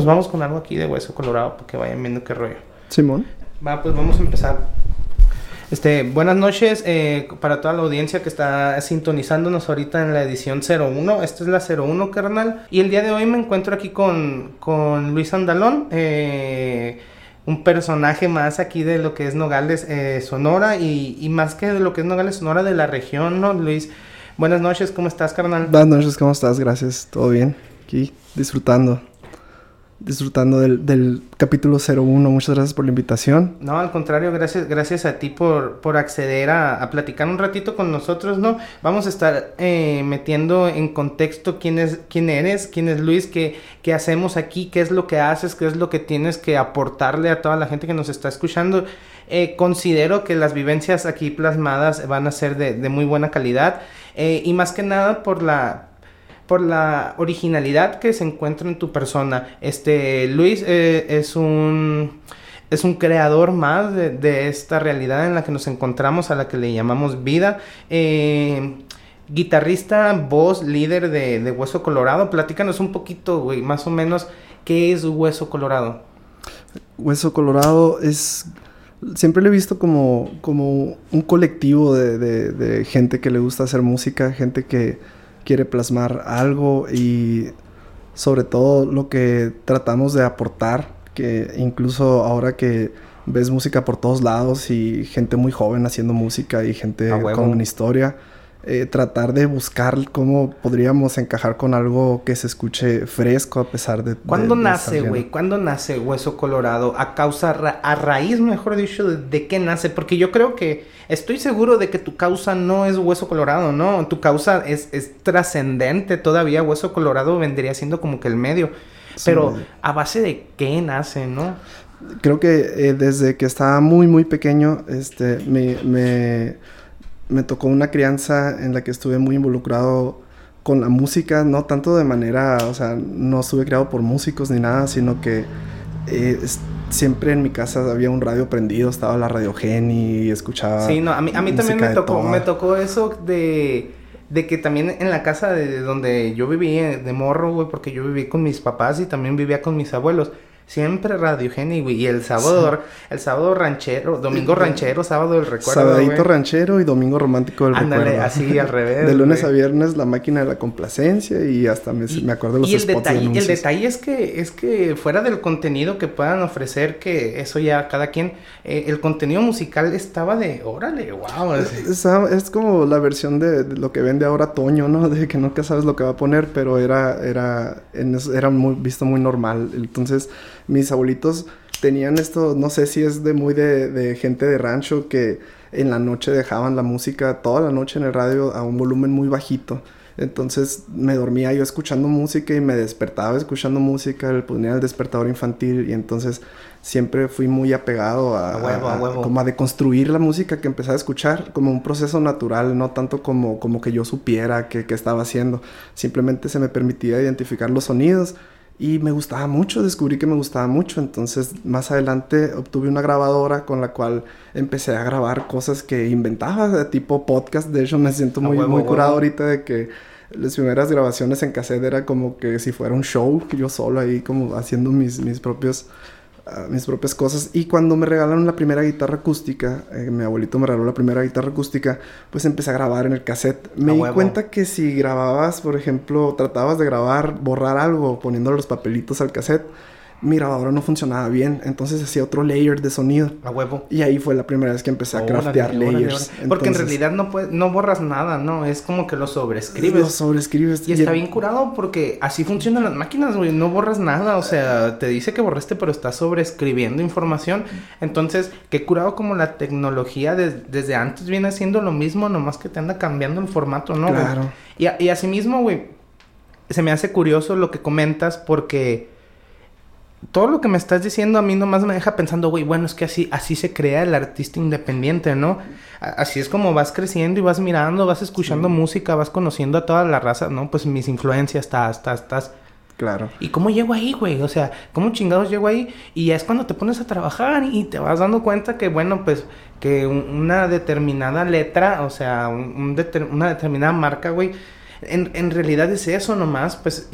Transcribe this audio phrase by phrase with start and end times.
[0.00, 2.56] Nos vamos con algo aquí de hueso colorado para que vayan viendo qué rollo.
[2.88, 3.26] Simón.
[3.64, 4.68] Va, pues vamos a empezar.
[5.70, 10.62] Este, buenas noches eh, para toda la audiencia que está sintonizándonos ahorita en la edición
[10.62, 11.22] 01.
[11.22, 12.64] Esta es la 01, carnal.
[12.70, 17.02] Y el día de hoy me encuentro aquí con, con Luis Andalón, eh,
[17.44, 21.74] un personaje más aquí de lo que es Nogales, eh, Sonora, y, y, más que
[21.74, 23.90] de lo que es Nogales, Sonora, de la región, ¿no, Luis?
[24.38, 25.66] Buenas noches, ¿cómo estás, carnal?
[25.66, 26.58] Buenas noches, ¿cómo estás?
[26.58, 27.54] Gracias, todo bien.
[27.84, 29.09] Aquí disfrutando
[30.00, 32.30] disfrutando del, del, capítulo 01.
[32.30, 33.56] Muchas gracias por la invitación.
[33.60, 37.76] No, al contrario, gracias, gracias a ti por, por acceder a, a platicar un ratito
[37.76, 38.58] con nosotros, ¿no?
[38.82, 43.60] Vamos a estar eh, metiendo en contexto quién, es, quién eres, quién es Luis, qué,
[43.82, 47.30] qué hacemos aquí, qué es lo que haces, qué es lo que tienes que aportarle
[47.30, 48.84] a toda la gente que nos está escuchando.
[49.28, 53.82] Eh, considero que las vivencias aquí plasmadas van a ser de, muy buena calidad
[54.16, 55.89] eh, y más que nada por la
[56.50, 59.56] por la originalidad que se encuentra en tu persona.
[59.60, 62.18] Este, Luis eh, es un
[62.70, 66.56] es un creador más de, esta realidad en la que nos encontramos, a la que
[66.56, 67.58] le llamamos vida.
[67.88, 68.78] Eh,
[69.28, 72.30] guitarrista, voz, líder de, de, Hueso Colorado.
[72.30, 74.26] Platícanos un poquito, güey, más o menos,
[74.64, 76.02] ¿qué es Hueso Colorado?
[76.98, 78.46] Hueso Colorado es...
[79.14, 83.82] Siempre lo he visto como, como un colectivo de, de gente que le gusta hacer
[83.82, 84.98] música, gente que
[85.44, 87.50] quiere plasmar algo y
[88.14, 92.92] sobre todo lo que tratamos de aportar, que incluso ahora que
[93.26, 97.62] ves música por todos lados y gente muy joven haciendo música y gente con una
[97.62, 98.16] historia,
[98.62, 104.04] eh, tratar de buscar cómo podríamos encajar con algo que se escuche fresco a pesar
[104.04, 104.16] de...
[104.16, 105.30] ¿Cuándo de, nace, güey?
[105.30, 106.94] ¿Cuándo nace Hueso Colorado?
[106.98, 109.88] A causa, ra a raíz, mejor dicho, de, de, qué nace?
[109.88, 114.06] Porque yo creo que estoy seguro de que tu causa no es Hueso Colorado, ¿no?
[114.08, 116.62] Tu causa es, es trascendente todavía.
[116.62, 118.72] Hueso Colorado vendría siendo como que el medio.
[119.16, 121.56] Sí, Pero a base de qué nace, ¿no?
[122.20, 125.78] Creo que eh, desde que estaba muy, muy pequeño, este, me...
[125.82, 126.79] me
[127.30, 130.20] me tocó una crianza en la que estuve muy involucrado
[130.62, 134.60] con la música, no tanto de manera, o sea, no estuve criado por músicos ni
[134.60, 135.44] nada, sino que
[136.06, 136.38] eh,
[136.90, 140.86] siempre en mi casa había un radio prendido, estaba la Radio Geni y escuchaba.
[140.86, 143.92] Sí, no, a mí, a mí también me tocó, me tocó eso de,
[144.28, 148.04] de que también en la casa de donde yo vivía de morro, güey, porque yo
[148.04, 150.32] viví con mis papás y también vivía con mis abuelos.
[150.70, 151.96] Siempre Radio Geni, güey.
[151.96, 152.78] Y el sábado, sí.
[153.10, 155.80] el sábado ranchero, domingo ranchero, sábado del recuerdo.
[155.80, 158.24] Sabadito ranchero y domingo romántico del Ándale, recuerdo.
[158.24, 159.08] así al revés.
[159.08, 162.58] de lunes a viernes la máquina de la complacencia y hasta me, y, me acuerdo
[162.58, 165.98] de los y el detalle, de el detalle es que es que fuera del contenido
[165.98, 171.10] que puedan ofrecer, que eso ya cada quien, eh, el contenido musical estaba de, órale,
[171.10, 171.54] wow.
[171.54, 175.08] Es, es, como la versión de, de, lo que vende ahora Toño, ¿no?
[175.08, 178.76] De que nunca sabes lo que va a poner, pero era, era, en, era muy,
[178.76, 179.70] visto muy normal.
[179.74, 180.28] Entonces,
[180.70, 181.46] mis abuelitos
[181.80, 185.40] tenían esto, no sé si es de muy de, de, gente de rancho que
[185.72, 189.10] en la noche dejaban la música toda la noche en el radio a un volumen
[189.10, 189.82] muy bajito.
[190.16, 195.28] Entonces me dormía yo escuchando música y me despertaba escuchando música, le ponía el despertador
[195.28, 196.42] infantil y entonces
[196.82, 199.22] siempre fui muy apegado a, a, huevo, a, a huevo.
[199.22, 203.22] como a deconstruir la música que empezaba a escuchar como un proceso natural, no tanto
[203.22, 205.62] como, como que yo supiera que, que estaba haciendo.
[205.94, 208.34] Simplemente se me permitía identificar los sonidos
[208.80, 213.66] y me gustaba mucho, descubrí que me gustaba mucho, entonces más adelante obtuve una grabadora
[213.66, 214.24] con la cual
[214.54, 218.82] empecé a grabar cosas que inventaba, de tipo podcast, de hecho me siento muy, muy
[218.84, 219.90] curado ahorita de que
[220.30, 224.22] las primeras grabaciones en cassette era como que si fuera un show, yo solo ahí
[224.22, 225.84] como haciendo mis, mis propios
[226.68, 227.50] mis propias cosas.
[227.52, 231.22] Y cuando me regalaron la primera guitarra acústica, eh, mi abuelito me regaló la primera
[231.22, 231.98] guitarra acústica,
[232.30, 233.70] pues empecé a grabar en el cassette.
[233.76, 234.14] Me a di huevo.
[234.14, 239.32] cuenta que si grababas, por ejemplo, tratabas de grabar, borrar algo, poniéndole los papelitos al
[239.32, 239.66] cassette,
[240.22, 243.32] mi grabadora no funcionaba bien, entonces hacía otro layer de sonido.
[243.42, 243.86] A huevo.
[243.88, 246.30] Y ahí fue la primera vez que empecé a craftear órale, layers.
[246.30, 246.48] Órale.
[246.48, 248.66] Porque entonces, en realidad no, puedes, no borras nada, ¿no?
[248.66, 250.00] Es como que lo sobrescribes.
[250.00, 250.86] Lo sobrescribes.
[250.86, 251.16] Y, y está el...
[251.16, 253.52] bien curado porque así funcionan las máquinas, güey.
[253.52, 257.64] No borras nada, o sea, te dice que borraste, pero estás sobrescribiendo información.
[258.00, 262.68] Entonces, qué curado como la tecnología de, desde antes viene haciendo lo mismo, nomás que
[262.68, 264.08] te anda cambiando el formato, ¿no?
[264.08, 264.52] Claro.
[264.76, 265.88] Y, y asimismo, güey,
[266.68, 269.09] se me hace curioso lo que comentas porque
[270.32, 272.94] todo lo que me estás diciendo a mí nomás me deja pensando, güey, bueno, es
[272.94, 275.58] que así, así se crea el artista independiente, ¿no?
[275.98, 278.74] Así es como vas creciendo y vas mirando, vas escuchando sí.
[278.74, 280.70] música, vas conociendo a toda la raza, ¿no?
[280.70, 282.52] Pues mis influencias, estás, estás, estás.
[282.96, 283.30] Claro.
[283.40, 284.42] ¿Y cómo llego ahí, güey?
[284.42, 285.94] O sea, ¿cómo chingados llego ahí?
[286.14, 289.46] Y es cuando te pones a trabajar y te vas dando cuenta que, bueno, pues,
[289.80, 294.52] que una determinada letra, o sea, un, un deter una determinada marca, güey,
[295.00, 297.08] en, en realidad es eso nomás, pues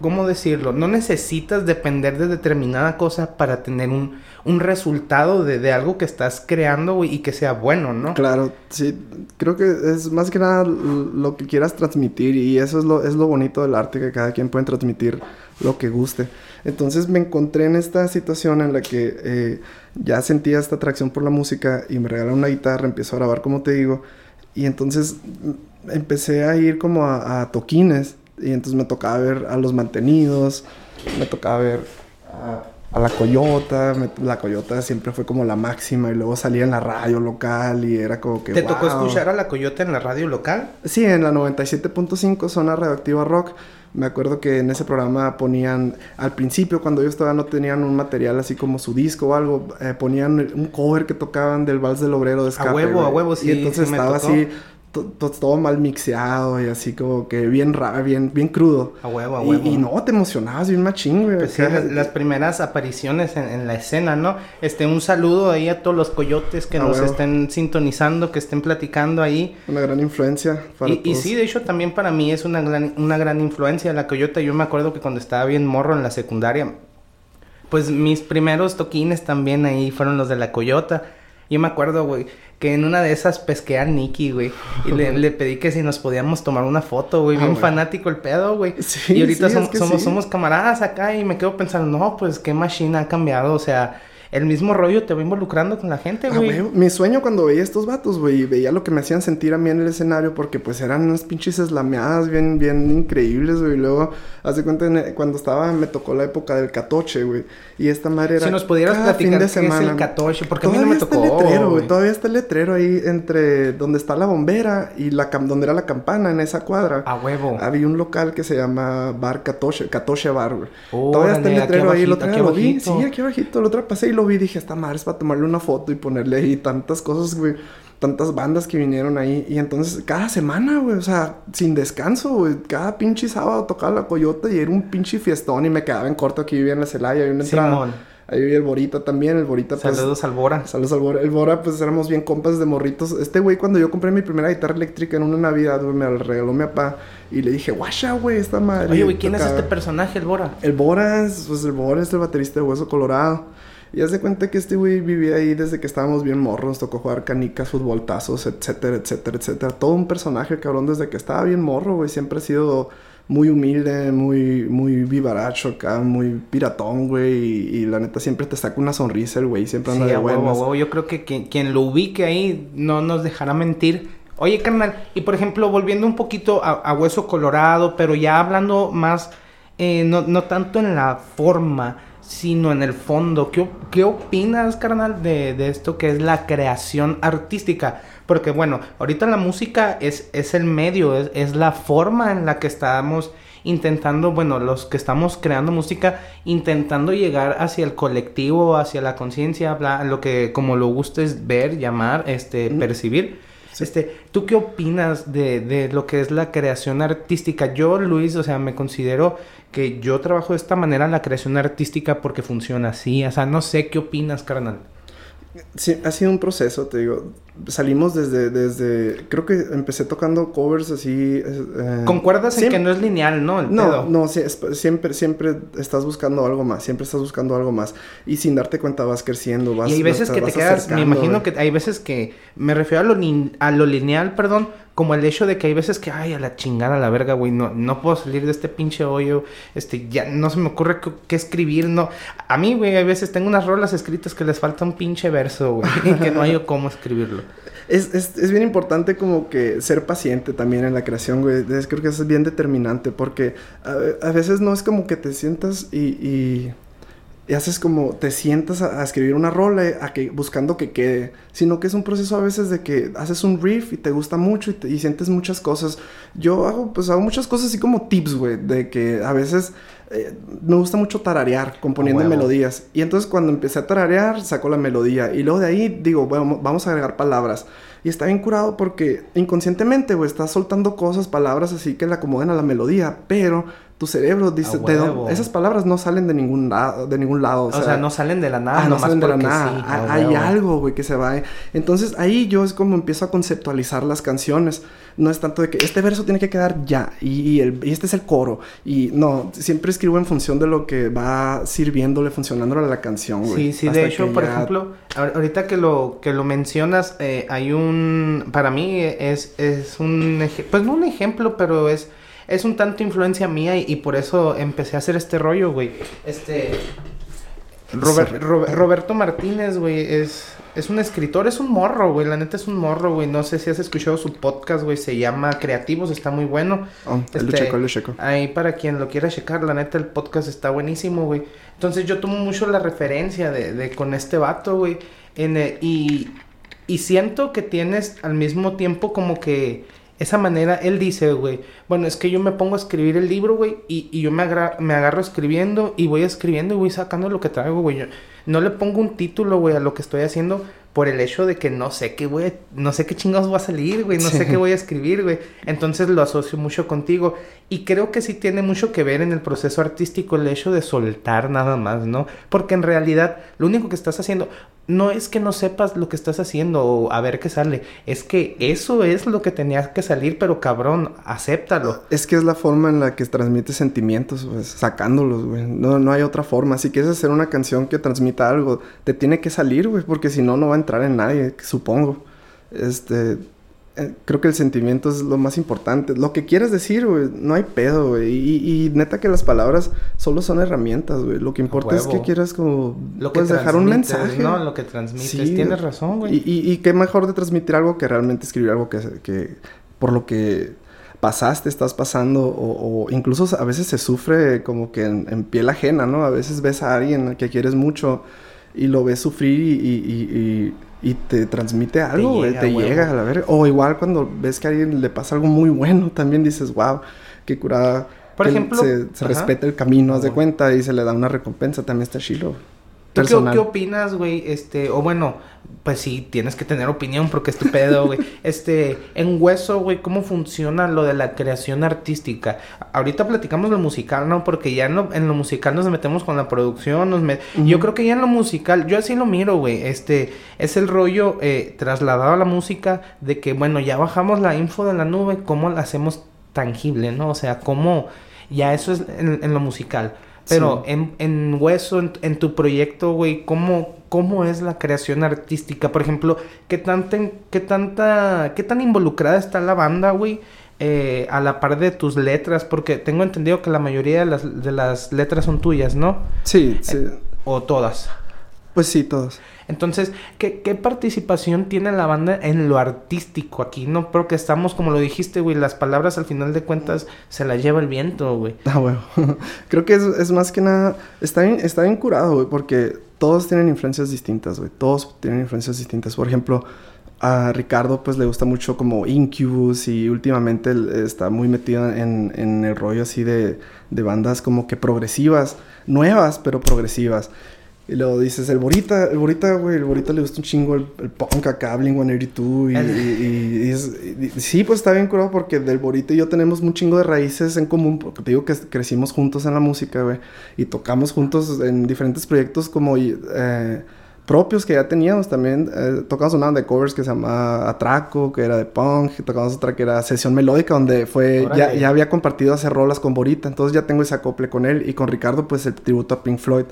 [0.00, 0.72] ¿cómo decirlo?
[0.72, 6.04] No necesitas depender de determinada cosa para tener un, un resultado de, de, algo que
[6.04, 8.14] estás creando, y que sea bueno, ¿no?
[8.14, 8.98] Claro, sí,
[9.36, 13.14] creo que es más que nada lo que quieras transmitir y eso es lo, es
[13.14, 15.20] lo bonito del arte, que cada quien puede transmitir
[15.60, 16.28] lo que guste.
[16.64, 19.60] Entonces me encontré en esta situación en la que eh,
[19.94, 23.40] ya sentía esta atracción por la música y me regalaron una guitarra, empiezo a grabar
[23.40, 24.02] como te digo,
[24.54, 29.46] y entonces mm, empecé a ir como a, a toquines y entonces me tocaba ver
[29.48, 30.64] a los mantenidos,
[31.18, 31.80] me tocaba ver
[32.32, 32.62] a,
[32.96, 36.70] a la Coyota, me, la Coyota siempre fue como la máxima y luego salía en
[36.70, 38.52] la radio local y era como que...
[38.52, 38.72] ¿Te wow.
[38.72, 40.70] tocó escuchar a la Coyota en la radio local?
[40.84, 43.50] Sí, en la 97.5 zona radioactiva rock.
[43.92, 47.96] Me acuerdo que en ese programa ponían, al principio cuando ellos todavía no tenían un
[47.96, 52.00] material así como su disco o algo, eh, ponían un cover que tocaban del Vals
[52.00, 52.70] del Obrero de Escape.
[52.70, 53.48] A huevo, a huevo, sí.
[53.48, 54.48] Y entonces sí estaba así
[55.02, 58.94] todo mal mixeado y así como que bien raro, bien, bien crudo.
[59.02, 59.62] A huevo, a huevo.
[59.64, 61.38] Y, y no, te emocionabas bien machín, güey.
[61.38, 64.36] Pues sí, las, las, primeras apariciones en, en, la escena, ¿no?
[64.62, 67.06] Este, un saludo ahí a todos los coyotes que a nos huevo.
[67.10, 69.56] estén sintonizando, que estén platicando ahí.
[69.68, 71.18] Una gran influencia para y, todos.
[71.18, 74.40] y sí, de hecho, también para mí es una gran, una gran influencia la coyota.
[74.40, 76.74] Yo me acuerdo que cuando estaba bien morro en la secundaria,
[77.68, 81.02] pues mis primeros toquines también ahí fueron los de la coyota.
[81.48, 82.26] Yo me acuerdo, güey,
[82.58, 84.52] que en una de esas pesqué a Nicky, güey.
[84.84, 87.36] Y le, le, pedí que si nos podíamos tomar una foto, güey.
[87.36, 88.74] Bien ah, fanático el pedo, güey.
[88.80, 90.04] Sí, y ahorita sí, som es que somos, sí.
[90.04, 93.54] somos camaradas acá y me quedo pensando, no, pues qué machine ha cambiado.
[93.54, 94.00] O sea,
[94.36, 96.60] el mismo rollo te va involucrando con la gente, Ah, güey.
[96.60, 99.58] güey, Mi sueño cuando veía estos vatos, güey, veía lo que me hacían sentir a
[99.58, 103.76] mí en el escenario, porque pues eran unas pinches eslameadas bien, bien increíbles, güey.
[103.76, 104.10] Luego,
[104.42, 107.44] hace cuenta, en- cuando estaba, me tocó la época del catoche, güey.
[107.78, 108.46] Y esta madre era.
[108.46, 109.90] si nos pudieras platicar de qué es semana.
[109.90, 111.24] el catoche, porque a mí no Todavía me está tocó.
[111.40, 111.86] el letrero, güey.
[111.86, 115.86] Todavía está el letrero ahí entre donde está la bombera y la donde era la
[115.86, 117.02] campana, en esa cuadra.
[117.06, 117.56] A huevo.
[117.60, 120.68] Había un local que se llama Bar Catoche, Catoche Bar, güey.
[120.92, 122.80] Órale, Todavía está el letrero ahí, otro aquí día lo vi.
[122.80, 123.60] Sí, aquí abajito.
[123.60, 125.92] Otro día pasé y lo vi y dije, esta madre es para tomarle una foto
[125.92, 127.54] y ponerle ahí tantas cosas, güey.
[127.98, 129.46] Tantas bandas que vinieron ahí.
[129.48, 132.56] Y entonces, cada semana, güey, o sea, sin descanso, güey.
[132.68, 136.14] Cada pinche sábado tocaba la coyota y era un pinche fiestón y me quedaba en
[136.14, 137.22] corto aquí vivía en la Celaya.
[137.22, 137.70] Había una entrada.
[137.70, 138.16] Simón.
[138.28, 139.36] Ahí vivía el Borita también.
[139.36, 139.96] El Borita, pues.
[139.96, 140.66] Saludos al Bora.
[140.66, 141.20] Saludos al Bora.
[141.20, 143.12] El Bora, pues éramos bien compas de morritos.
[143.12, 146.18] Este güey, cuando yo compré mi primera guitarra eléctrica en una Navidad, güey, me la
[146.18, 146.96] regaló mi papá.
[147.30, 148.92] Y le dije, guacha, güey, esta madre.
[148.92, 150.56] Oye, güey, ¿quién es este personaje, el Bora?
[150.60, 153.44] El Bora, es, pues el Bora es el baterista de Hueso Colorado.
[153.92, 156.66] Y hace cuenta que este güey vivía ahí desde que estábamos bien morros.
[156.66, 159.72] Nos tocó jugar canicas, futboltazos, etcétera, etcétera, etcétera.
[159.72, 162.08] Todo un personaje, cabrón, desde que estaba bien morro, güey.
[162.08, 162.90] Siempre ha sido
[163.28, 167.32] muy humilde, muy, muy vivaracho acá, muy piratón, güey.
[167.32, 169.66] Y, y la neta siempre te saca una sonrisa el güey.
[169.66, 170.78] Siempre Sí, anda de huevo, a buenas.
[170.78, 174.10] Yo creo que quien, quien lo ubique ahí no nos dejará mentir.
[174.38, 178.92] Oye, carnal, y por ejemplo, volviendo un poquito a, a Hueso Colorado, pero ya hablando
[178.92, 179.30] más,
[179.78, 181.96] eh, no, no tanto en la forma,
[182.26, 183.50] sino en el fondo.
[183.50, 188.02] ¿Qué, qué opinas, carnal, de, de esto que es la creación artística?
[188.26, 192.58] Porque bueno, ahorita la música es, es el medio, es, es la forma en la
[192.58, 193.32] que estamos
[193.62, 199.76] intentando, bueno, los que estamos creando música, intentando llegar hacia el colectivo, hacia la conciencia,
[200.04, 203.40] lo que como lo gustes ver, llamar, este, percibir.
[203.72, 203.84] Sí.
[203.84, 207.74] Este, ¿tú qué opinas de, de lo que es la creación artística?
[207.74, 209.36] Yo, Luis, o sea, me considero
[209.76, 213.22] que yo trabajo de esta manera la creación artística porque funciona así.
[213.26, 214.78] O sea, no sé qué opinas, carnal.
[215.74, 217.32] Sí, ha sido un proceso, te digo.
[217.66, 221.42] Salimos desde, desde, creo que empecé tocando covers así.
[221.44, 223.60] eh, ¿Concuerdas en siempre- que no es lineal, no?
[223.60, 224.06] El No, pedo?
[224.08, 227.94] no, sí, es- siempre, siempre estás buscando algo más, siempre estás buscando algo más.
[228.26, 231.00] Y sin darte cuenta vas creciendo, vas y hay veces vas- que te quedas, me
[231.02, 233.14] imagino que hay veces que, me refiero a lo,
[233.60, 236.56] a lo lineal, perdón, como el hecho de que hay veces que, ay, a la
[236.56, 240.24] chingada, a la verga, güey, no, no puedo salir de este pinche hoyo, este, ya
[240.24, 242.08] no se me ocurre qué, escribir, no.
[242.48, 245.74] A mí, güey, hay veces tengo unas rolas escritas que les falta un pinche verso,
[245.74, 247.42] güey, que no hay cómo escribirlo.
[247.88, 251.62] Es, es, es bien importante como que ser paciente también en la creación, güey.
[251.70, 255.34] Es- creo que eso es bien determinante porque a, veces no es como que te
[255.34, 256.70] sientas y,
[257.48, 261.32] y haces como te sientas a, a escribir una rola a que, buscando que quede,
[261.52, 264.36] sino que es un proceso a veces de que haces un riff y te gusta
[264.36, 265.98] mucho y, te- y sientes muchas cosas.
[266.34, 269.72] Yo hago, pues hago muchas cosas así como tips, güey, de que a veces
[270.10, 272.84] eh, me gusta mucho tararear, componiendo melodías.
[272.92, 275.32] Y entonces cuando empecé a tararear, saco la melodía.
[275.32, 277.66] Y luego de ahí digo, bueno, vamos a agregar palabras.
[278.04, 282.50] Y está bien curado porque inconscientemente, güey, estás soltando cosas, palabras así que le acomoden
[282.50, 283.18] a la melodía.
[283.26, 283.64] Pero
[283.98, 284.78] tu cerebro dice,
[285.30, 287.66] esas palabras no salen de ningún lado, de ningún lado.
[287.66, 288.82] O, sea, no salen de la nada.
[288.82, 290.12] Ah, no salen de la nada.
[290.12, 291.40] hay, algo, güey, que se va.
[291.72, 294.82] Entonces ahí yo es como empiezo a conceptualizar las canciones.
[295.16, 297.60] No es tanto de que este verso tiene que quedar ya y,
[297.90, 298.60] este es el coro.
[298.84, 303.46] Y no, siempre escribo en función de lo que va sirviéndole, funcionándole a la canción,
[303.46, 303.72] güey.
[303.72, 308.50] Sí, sí, de hecho, por ejemplo, ahorita que lo, que lo mencionas, eh, hay un,
[308.52, 312.10] para mí es, es un, pues no un ejemplo, pero es
[312.48, 315.92] es un tanto influencia mía y, por eso empecé a hacer este rollo, güey.
[316.24, 316.72] Este...
[317.92, 322.26] Roberto Martínez, güey, es, es un escritor, es un morro, güey.
[322.26, 323.28] La neta es un morro, güey.
[323.28, 324.96] No sé si has escuchado su podcast, güey.
[324.96, 326.88] Se llama Creativos, está muy bueno.
[327.06, 327.42] Oh, este,
[327.76, 331.44] lo checo, Ahí para quien lo quiera checar, la neta el podcast está buenísimo, güey.
[331.74, 334.98] Entonces yo tomo mucho la referencia de, de con este vato, güey.
[335.36, 336.28] y,
[336.88, 339.84] y siento que tienes al mismo tiempo como que
[340.18, 343.56] esa manera, él dice, güey, bueno, es que yo me pongo a escribir el libro,
[343.56, 344.46] güey, y, y, yo me,
[344.78, 348.08] me agarro escribiendo y voy escribiendo y voy sacando lo que traigo, güey.
[348.46, 350.64] no le pongo un título, güey, a lo que estoy haciendo
[350.96, 353.60] por el hecho de que no sé qué, güey, no sé qué chingados va a
[353.60, 355.38] salir, güey, no sé qué voy a escribir, güey.
[355.66, 357.34] Entonces lo asocio mucho contigo.
[357.68, 360.80] Y creo que sí tiene mucho que ver en el proceso artístico el hecho de
[360.80, 362.26] soltar nada más, ¿no?
[362.48, 364.48] Porque en realidad lo único que estás haciendo
[364.88, 368.22] no es que no sepas lo que estás haciendo o a ver qué sale, es
[368.22, 372.02] que eso es lo que tenía que salir, pero cabrón, acéptalo.
[372.10, 375.66] Es que es la forma en la que transmites sentimientos, pues, sacándolos, güey.
[375.66, 376.78] No, no hay otra forma.
[376.78, 380.42] Si quieres hacer una canción que transmita algo, te tiene que salir, güey, porque si
[380.42, 382.24] no, no va a entrar en nadie, supongo.
[382.70, 383.38] Este,
[383.96, 386.14] eh, creo que el sentimiento es lo más importante.
[386.14, 388.30] Lo que quieres decir, güey, no hay pedo, güey.
[388.30, 391.38] Y, neta que las palabras solo son herramientas, güey.
[391.38, 392.98] Lo que importa es que quieras como...
[393.18, 394.42] Lo puedes dejar un mensaje.
[394.42, 395.54] No, lo que transmites.
[395.54, 396.36] Tienes razón, güey.
[396.36, 399.00] Y, y, qué mejor de transmitir algo que realmente escribir algo que...
[399.22, 399.56] que
[399.98, 400.74] por lo que
[401.20, 406.24] pasaste, estás pasando, o, incluso a veces se sufre como que en, piel ajena, ¿no?
[406.24, 408.22] A veces ves a alguien que quieres mucho
[408.74, 410.74] y lo ves sufrir y, y
[411.28, 413.44] te transmite algo, te llega, a la verga.
[413.48, 417.00] O igual cuando ves que a alguien le pasa algo muy bueno, también dices, wow,
[417.44, 418.08] qué curada.
[418.36, 421.82] Por ejemplo, se, respeta el camino, haz de cuenta, y se le da una recompensa,
[421.82, 422.54] también está chilo.
[423.22, 424.44] ¿Tú qué, opinas, güey?
[424.46, 425.36] Este, o bueno,
[425.82, 428.18] pues sí, tienes que tener opinión porque es tu pedo, güey.
[428.42, 432.58] este, en Hueso, güey, ¿cómo funciona lo de la creación artística?
[432.92, 434.44] Ahorita platicamos lo musical, ¿no?
[434.44, 437.22] Porque ya en lo, en lo musical nos metemos con la producción, nos
[437.64, 439.82] Yo creo que ya en lo musical, yo así lo miro, güey.
[439.82, 444.56] Este, es el rollo eh, trasladado a la música de que, bueno, ya bajamos la
[444.56, 447.28] info de la nube, ¿cómo la hacemos tangible, no?
[447.28, 448.08] O sea, ¿cómo...?
[448.48, 450.14] Ya eso es en lo musical.
[450.48, 455.90] Pero en, en, Hueso, en, tu proyecto, güey, ¿cómo, ¿cómo es la creación artística?
[455.90, 456.36] Por ejemplo,
[456.68, 457.18] ¿qué tanta,
[457.50, 460.40] qué tanta, qué tan involucrada está la banda, güey?
[460.78, 464.62] Eh, a la par de tus letras, porque tengo entendido que la mayoría de las,
[464.62, 466.18] de las letras son tuyas, ¿no?
[466.44, 467.06] Sí, sí.
[467.44, 468.10] o todas.
[468.76, 469.40] Pues sí, todas.
[469.68, 470.50] Entonces, ¿qué,
[470.82, 473.86] participación tiene la banda en lo artístico aquí?
[473.86, 477.62] No porque estamos, como lo dijiste, güey, las palabras al final de cuentas se las
[477.62, 478.54] lleva el viento, güey.
[478.66, 479.00] Ah, bueno.
[479.68, 483.70] Creo que es, más que nada, está bien, está bien curado, güey, porque todos tienen
[483.70, 484.70] influencias distintas, güey.
[484.76, 486.14] Todos tienen influencias distintas.
[486.14, 486.62] Por ejemplo,
[487.20, 492.62] a Ricardo pues le gusta mucho como Incubus y últimamente está muy metido en, en
[492.66, 495.56] el rollo así de, de bandas como que progresivas,
[495.86, 497.30] nuevas pero progresivas.
[497.88, 500.88] Y luego dices, el Borita, el Borita, güey, el Borita le gusta un chingo el,
[500.98, 506.12] el punk acá, Blink-182 y, y, y, sí, pues está bien curado porque del Borita
[506.12, 509.46] y yo tenemos un chingo de raíces en común, porque te digo que crecimos juntos
[509.46, 510.18] en la música, güey,
[510.56, 513.84] y tocamos juntos en diferentes proyectos como eh,
[514.26, 515.70] propios que ya teníamos también.
[515.72, 519.76] Eh, tocamos una de covers que se llama Atraco, que era de punk, tocamos otra
[519.76, 523.72] que era Sesión Melódica, donde fue, ya, ya había compartido hacer rolas con Borita, entonces
[523.72, 526.66] ya tengo ese acople con él, y con Ricardo, pues el tributo a Pink Floyd.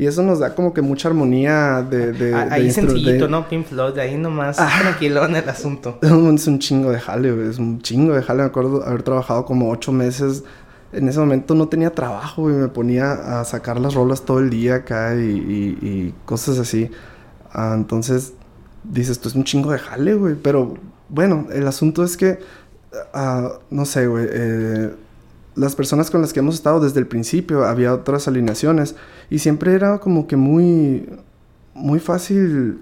[0.00, 2.12] Y eso nos da como que mucha armonía de...
[2.12, 3.46] de ahí sencillito, ¿no?
[3.46, 5.98] Pink Floyd, ahí nomás ah, tranquilo en el asunto.
[6.02, 7.48] Es un chingo de jale, güey.
[7.50, 8.40] Es un chingo de jale.
[8.40, 10.42] Me acuerdo haber trabajado como ocho meses.
[10.94, 14.48] En ese momento no tenía trabajo, y Me ponía a sacar las rolas todo el
[14.48, 16.90] día acá y, y, cosas así.
[17.52, 18.32] Ah, entonces,
[18.82, 20.34] dices, esto es un chingo de jale, güey.
[20.34, 20.78] Pero,
[21.10, 22.38] bueno, el asunto es que...
[23.12, 24.26] Ah, no sé, güey.
[24.32, 24.94] Eh,
[25.60, 28.96] las personas con las que hemos estado desde el principio había otras alineaciones
[29.28, 31.08] y siempre era como que muy
[31.74, 32.78] muy fácil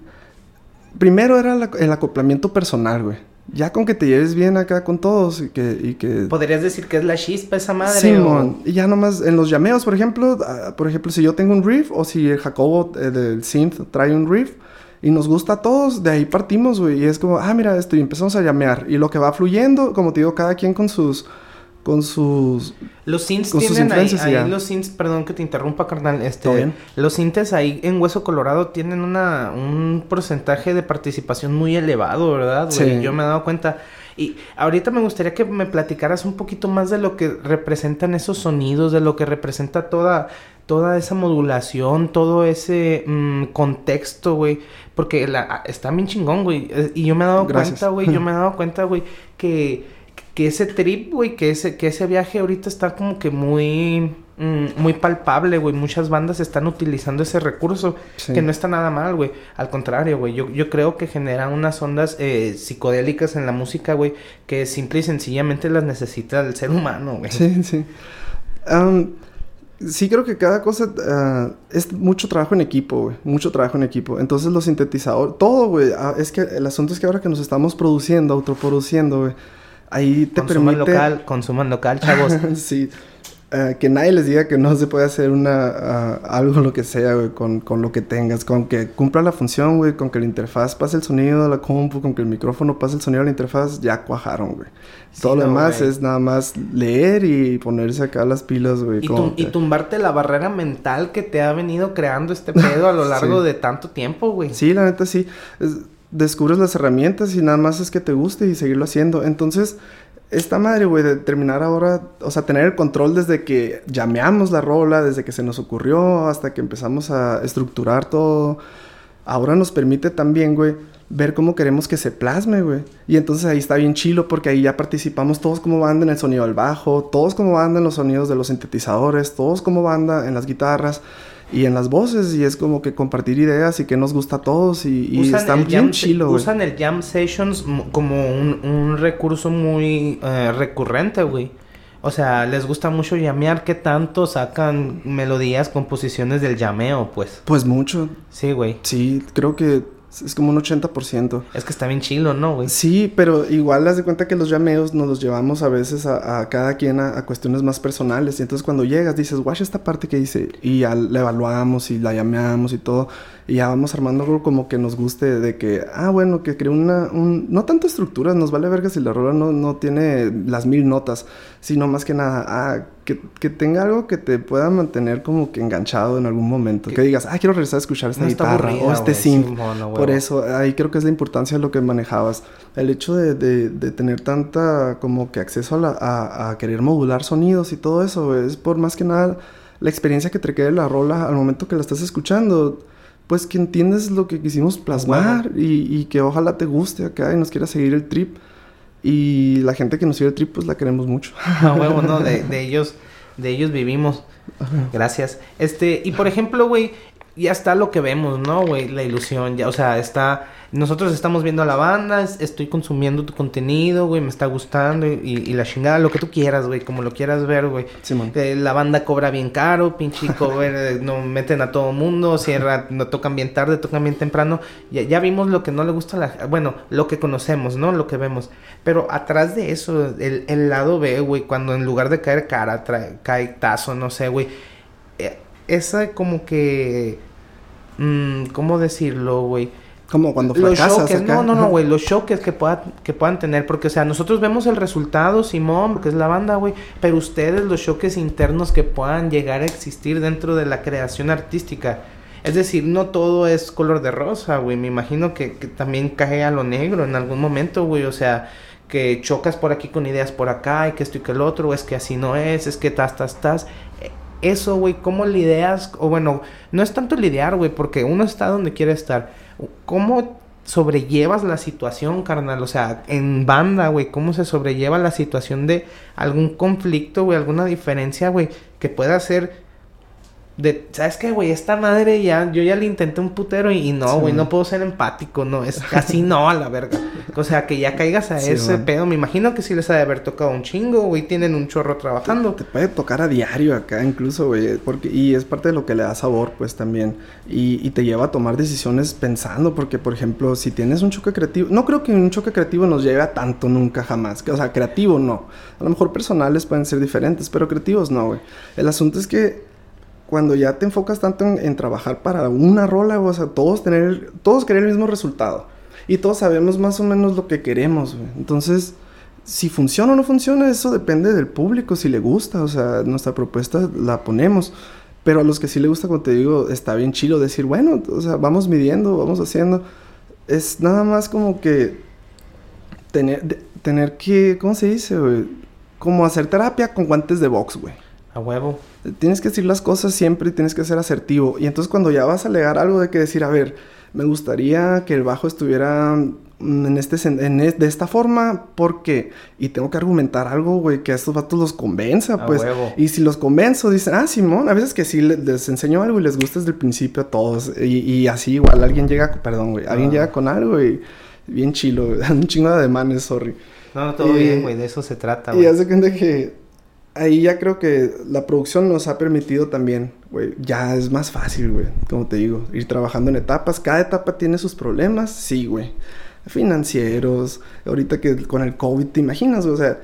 [0.97, 3.17] primero era el acoplamiento personal güey
[3.51, 6.27] ya con que te lleves bien acá con todos y que, y que...
[6.29, 9.83] podrías decir que es la chispa esa madre Simón y ya nomás en los llameos
[9.83, 13.11] por ejemplo ah, por ejemplo si yo tengo un riff o si el Jacobo eh,
[13.11, 14.51] del synth trae un riff
[15.01, 16.99] y nos gusta a todos, de ahí partimos, güey.
[16.99, 18.85] Y es como, ah, mira esto, y empezamos a llamear.
[18.89, 21.25] Y lo que va fluyendo, como te digo, cada quien con sus
[21.83, 22.73] con sus
[23.05, 26.55] los synths con sus tienen ahí, los synths, perdón que te interrumpa, carnal, este, ¿Todo
[26.55, 26.73] bien?
[26.95, 32.69] los synths ahí en Hueso Colorado tienen una, un porcentaje de participación muy elevado, ¿verdad,
[32.71, 32.97] güey?
[32.97, 33.01] Sí.
[33.01, 33.77] Yo me he dado cuenta.
[34.17, 38.37] Y ahorita me gustaría que me platicaras un poquito más de lo que representan esos
[38.37, 40.27] sonidos, de lo que representa toda,
[40.65, 44.59] toda esa modulación, todo ese mm, contexto, güey.
[44.93, 46.69] Porque la, está bien chingón, güey.
[46.95, 47.79] Y yo me he dado Gracias.
[47.79, 49.03] cuenta, güey, yo me he dado cuenta, güey,
[49.37, 49.85] que,
[50.39, 54.67] que ese trip, güey, que ese, que ese viaje ahorita está como que muy, mm,
[54.81, 55.75] muy palpable, güey.
[55.75, 58.31] Muchas bandas están utilizando ese recurso, Sí.
[58.31, 59.33] que no está nada mal, güey.
[59.57, 60.35] Al contrario, güey.
[60.35, 64.13] Yo, yo creo que genera unas ondas eh, psicodélicas en la música, güey,
[64.47, 67.31] que simple y sencillamente las necesita el ser humano, güey.
[67.31, 67.83] Sí, sí.
[68.65, 69.09] Am,
[69.85, 73.17] sí creo que cada cosa ah, es mucho trabajo en equipo, güey.
[73.25, 74.21] Mucho trabajo en equipo.
[74.21, 75.89] Entonces los sintetizadores, todo, güey.
[75.97, 79.33] ah, es que el asunto es que ahora que nos estamos produciendo, autoproduciendo, güey.
[79.89, 80.91] Ahí te Consuman permite...
[80.93, 82.33] local, consuman local, chavos.
[82.55, 82.89] sí.
[83.51, 86.83] Ah, que nadie les diga que no se puede hacer una ah, algo lo que
[86.83, 90.19] sea, güey, con, con lo que tengas, con que cumpla la función, güey, con que
[90.19, 93.21] la interfaz pase el sonido a la compu, con que el micrófono pase el sonido
[93.21, 94.67] a la interfaz, ya cuajaron, güey.
[95.11, 95.89] Sí, Todo lo demás güey.
[95.89, 99.01] es nada más leer y ponerse acá las pilas, güey.
[99.35, 103.39] Y, tumbarte la barrera mental que te ha venido creando este pedo a lo largo
[103.39, 103.47] Sí.
[103.47, 104.53] de tanto tiempo, güey.
[104.53, 105.25] Sí, la neta sí.
[105.59, 105.77] Es-
[106.11, 109.23] descubres las herramientas y nada más es que te guste y seguirlo haciendo.
[109.23, 109.77] Entonces,
[110.31, 114.61] esta madre, güey, de terminar ahora, o sea, tener el control desde que llameamos la
[114.61, 118.59] rola, desde que se nos ocurrió, hasta que empezamos a estructurar todo,
[119.25, 120.75] ahora nos permite también, güey,
[121.09, 122.81] ver cómo queremos que se plasme, güey.
[123.07, 126.17] Y entonces ahí está bien chilo porque ahí ya participamos todos como banda en el
[126.19, 130.27] sonido del bajo, todos como banda en los sonidos de los sintetizadores, todos como banda
[130.27, 131.01] en las guitarras
[131.51, 134.41] y en las voces y es como que compartir ideas y que nos gusta a
[134.41, 136.31] todos y, y Usan está el bien jam- chilo.
[136.31, 141.51] Usan el jam sessions mo- como un, un recurso muy eh, recurrente, güey.
[142.01, 143.63] O sea, les gusta mucho llamear.
[143.65, 147.41] ¿Qué tanto sacan melodías, composiciones del llameo, pues?
[147.45, 148.77] Pues mucho, Sí, güey.
[148.83, 149.83] sí, creo que
[150.25, 151.43] es como un 80%.
[151.53, 152.69] Es que está bien chilo, ¿no, güey?
[152.69, 156.39] Sí, pero igual haz de cuenta que los llameos nos los llevamos a veces a,
[156.39, 158.39] a cada quien a, a cuestiones más personales.
[158.39, 160.49] Y entonces cuando llegas dices, guacha esta parte que hice.
[160.61, 163.07] Y ya la evaluamos y la llameamos y todo.
[163.47, 166.69] Y ya vamos armando algo como que nos guste de que, ah, bueno, que cree
[166.69, 170.67] una, un, no tanto estructuras, nos vale verga si la rola no, no tiene las
[170.67, 171.25] mil notas,
[171.59, 175.61] sino más que nada, ah, que, que tenga algo que te pueda mantener como que
[175.61, 176.89] enganchado en algún momento.
[176.89, 179.47] Que- Que digas, ah, quiero regresar a escuchar esta No guitarra aburrida, o este synth.
[179.99, 182.43] Por eso, ahí creo que es la importancia de lo que manejabas.
[182.75, 186.81] El hecho de, de- de tener tanta como que acceso a, la- a- a querer
[186.81, 189.37] modular sonidos y todo eso, es por más que nada
[189.79, 192.85] la experiencia que te quede la rola al momento que la estás escuchando.
[193.27, 197.37] Pues que entiendes lo que quisimos plasmar y, y que ojalá te guste acá y
[197.37, 198.37] nos quiera seguir el trip.
[199.03, 201.33] Y la gente que nos sigue el trip, pues la queremos mucho.
[201.61, 202.19] A huevo, ¿no?
[202.19, 202.95] De, de ellos,
[203.37, 204.23] de ellos vivimos.
[204.91, 205.39] Gracias.
[205.57, 206.91] Este, y por ejemplo, güey,
[207.35, 208.87] ya está lo que vemos, ¿no, güey?
[208.89, 213.23] La ilusión, ya, o sea, está, nosotros estamos viendo a la banda, es- estoy consumiendo
[213.25, 216.81] tu contenido, güey, me está gustando y, y la chingada, lo que tú quieras, güey,
[216.81, 217.85] como lo quieras ver, güey.
[218.01, 218.31] Simón.
[218.35, 222.87] Eh, la banda cobra bien caro, pinche cover, eh, no meten a todo mundo, cierra,
[222.89, 224.59] no tocan bien tarde, tocan bien temprano.
[224.91, 227.91] Ya, ya vimos lo que no le gusta a la bueno, lo que conocemos, ¿no?
[227.91, 228.49] Lo que vemos.
[228.83, 232.83] Pero atrás de eso, el, el lado B, güey, cuando en lugar de caer cara,
[232.83, 234.47] trae- cae tazo, no sé, güey.
[235.69, 237.19] Esa como que...
[237.97, 239.69] mm, ¿Cómo decirlo, güey?
[240.11, 241.35] Como cuando los fracasas choques, acá.
[241.35, 244.39] no, no, no, güey, los choques que puedan, que puedan tener, porque, o sea, nosotros
[244.39, 248.83] vemos el resultado, Simón, porque es la banda, güey, pero ustedes los choques internos que
[248.83, 251.99] puedan llegar a existir dentro de la creación artística.
[252.43, 256.43] Es decir, no todo es color de rosa, güey, me imagino que, que también cae
[256.43, 258.49] a lo negro en algún momento, güey, o sea,
[258.87, 261.69] que chocas por aquí con ideas por acá, y que esto y que el otro,
[261.69, 263.67] o es que así no es, es que tas, tas, tas.
[264.41, 265.91] Eso, güey, ¿cómo lidias?
[265.99, 269.31] O bueno, no es tanto lidiar, güey, porque uno está donde quiere estar.
[269.85, 272.61] ¿Cómo sobrellevas la situación, carnal?
[272.63, 277.65] O sea, en banda, güey, ¿cómo se sobrelleva la situación de algún conflicto, güey, alguna
[277.65, 278.49] diferencia, güey,
[278.79, 279.68] que pueda ser
[280.59, 281.51] de, ¿sabes qué, güey?
[281.51, 284.49] Esta madre ya, yo ya le intenté un putero y, y no, Sí, güey, no
[284.49, 286.99] puedo ser empático, no, es casi no a la verga.
[287.35, 288.85] O sea, que ya caigas a Sí, ese man.
[288.85, 291.69] pedo, me imagino que sí les ha de haber tocado un chingo, güey, tienen un
[291.69, 292.53] chorro trabajando.
[292.55, 295.95] Te puede tocar a diario acá incluso, güey, porque y es parte de lo que
[295.95, 297.15] le da sabor, pues también
[297.47, 301.31] y, y te lleva a tomar decisiones pensando, porque por ejemplo, si tienes un choque
[301.31, 304.73] creativo, no creo que un choque creativo nos lleve a tanto nunca jamás, o sea,
[304.73, 305.45] creativo no,
[305.79, 308.39] a lo mejor personales pueden ser diferentes, pero creativos no, güey.
[308.75, 309.68] El asunto es que
[310.29, 314.65] cuando ya te enfocas tanto en, trabajar para una rola, o sea, todos tener, todos
[314.65, 315.65] querer el mismo resultado
[316.07, 318.15] y todos sabemos más o menos lo que queremos.
[318.37, 318.93] Entonces
[319.45, 323.33] Si funciona o no funciona, eso depende del público, si le gusta, o sea, nuestra
[323.33, 324.73] propuesta la ponemos.
[325.23, 328.03] Pero a los que sí le gusta, como te digo, está bien chido decir, bueno,
[328.09, 329.83] o sea, vamos midiendo, vamos haciendo.
[330.47, 331.99] Es nada más como que
[333.11, 335.17] tener, tener que, ¿cómo se dice?
[335.97, 337.93] Como hacer terapia con guantes de box, güey.
[338.39, 338.79] A huevo.
[339.19, 341.57] Tienes que decir las cosas siempre y tienes que ser asertivo.
[341.59, 343.75] Y entonces cuando ya vas a alegar algo de que decir, a ver,
[344.13, 346.17] me gustaría que el bajo estuviera
[346.59, 351.15] en este en de esta forma porque y tengo que argumentar algo güey que a
[351.15, 352.61] estos vatos los convenza pues
[352.97, 356.23] y si los convenzo dicen ah Simón a veces que sí les, enseño algo y
[356.23, 360.09] les gusta desde el principio a todos y, así igual alguien llega perdón güey alguien
[360.09, 360.13] ah.
[360.13, 361.01] llega con algo y
[361.47, 363.55] bien chilo un chingo de ademanes sorry
[363.95, 366.58] no todo bien güey de eso se trata güey y hace cuenta que
[367.19, 371.71] ahí ya creo que la producción nos ha permitido también, güey, ya es más fácil,
[371.71, 373.79] güey, como te digo, ir trabajando en etapas.
[373.79, 375.91] Cada etapa tiene sus problemas, sí, güey.
[376.47, 379.99] Financieros, ahorita que con el COVID, ¿te imaginas, O sea,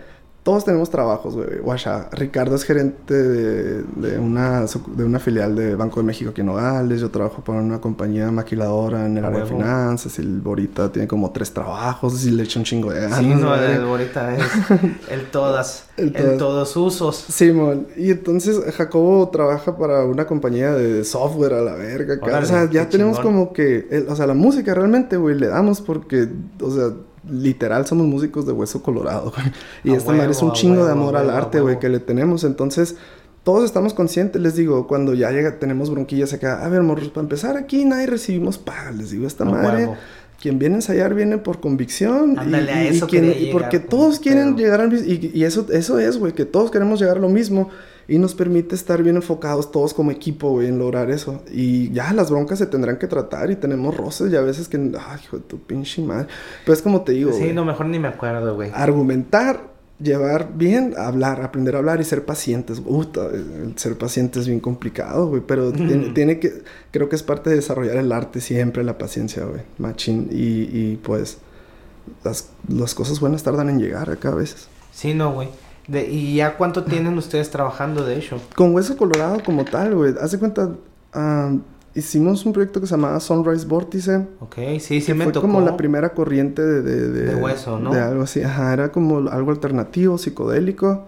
[0.45, 1.57] todos tenemos trabajos, güey.
[1.57, 4.63] Guacha, Ricardo es gerente de, una,
[4.95, 7.01] de una filial de Banco de México aquí en Nogales.
[7.01, 10.19] Yo trabajo para una compañía maquiladora en el área de finanzas.
[10.19, 13.17] El Borita tiene como tres trabajos y le echa un chingo de ganas.
[13.17, 14.43] Sí, no, el Borita es
[15.09, 17.15] el todas, el, todos usos.
[17.15, 17.87] Simón.
[17.97, 22.19] y entonces Jacobo trabaja para una compañía de software a la verga.
[22.21, 26.29] o sea, ya tenemos como que, o sea, la música realmente, güey, le damos porque,
[26.61, 26.91] o sea
[27.29, 29.51] literal somos músicos de hueso colorado, güey.
[29.83, 32.43] Y esta madre es un chingo de amor al arte, güey, que le tenemos.
[32.43, 32.95] Entonces,
[33.45, 37.23] todos estamos conscientes, les digo, cuando ya llega, tenemos bronquillas acá, a ver, morros, para
[37.23, 39.89] empezar aquí nadie recibimos paga, les digo, esta madre,
[40.41, 42.39] quien viene a ensayar viene por convicción.
[42.39, 46.17] Ándale, y, a eso y, porque todos quieren llegar al mismo, y, eso, eso es,
[46.17, 47.69] güey, que todos queremos llegar a lo mismo
[48.07, 51.41] y nos permite estar bien enfocados todos como equipo, güey, en lograr eso.
[51.51, 54.77] Y ya las broncas se tendrán que tratar y tenemos roces y a veces que,
[54.77, 56.27] ay, hijo de tu pinche madre.
[56.63, 57.33] Pero es como te digo.
[57.33, 58.71] Sí, no, mejor ni me acuerdo, güey.
[58.73, 59.61] Argumentar,
[59.99, 62.81] llevar bien, hablar, aprender a hablar y ser pacientes.
[62.85, 67.55] El ser paciente es bien complicado, güey, pero tiene, que, creo que es parte de
[67.55, 70.29] desarrollar el arte siempre, la paciencia, güey, machín.
[70.31, 71.39] Y, y pues
[72.23, 74.67] las, las cosas buenas tardan en llegar acá a veces.
[74.93, 75.49] Sí, no, güey.
[75.87, 78.41] ¿Y ya cuánto tienen ustedes trabajando de hecho?
[78.55, 80.15] Con Hueso Colorado como tal, güey.
[80.19, 80.71] Hace cuenta,
[81.13, 81.53] ah,
[81.93, 84.27] hicimos un proyecto que se llamaba Sunrise Vortice.
[84.39, 87.93] Ok, sí, sí me fue como la primera corriente de, de, de, hueso, ¿no?
[87.93, 88.41] De algo así.
[88.41, 91.07] Ajá, era como algo alternativo, psicodélico.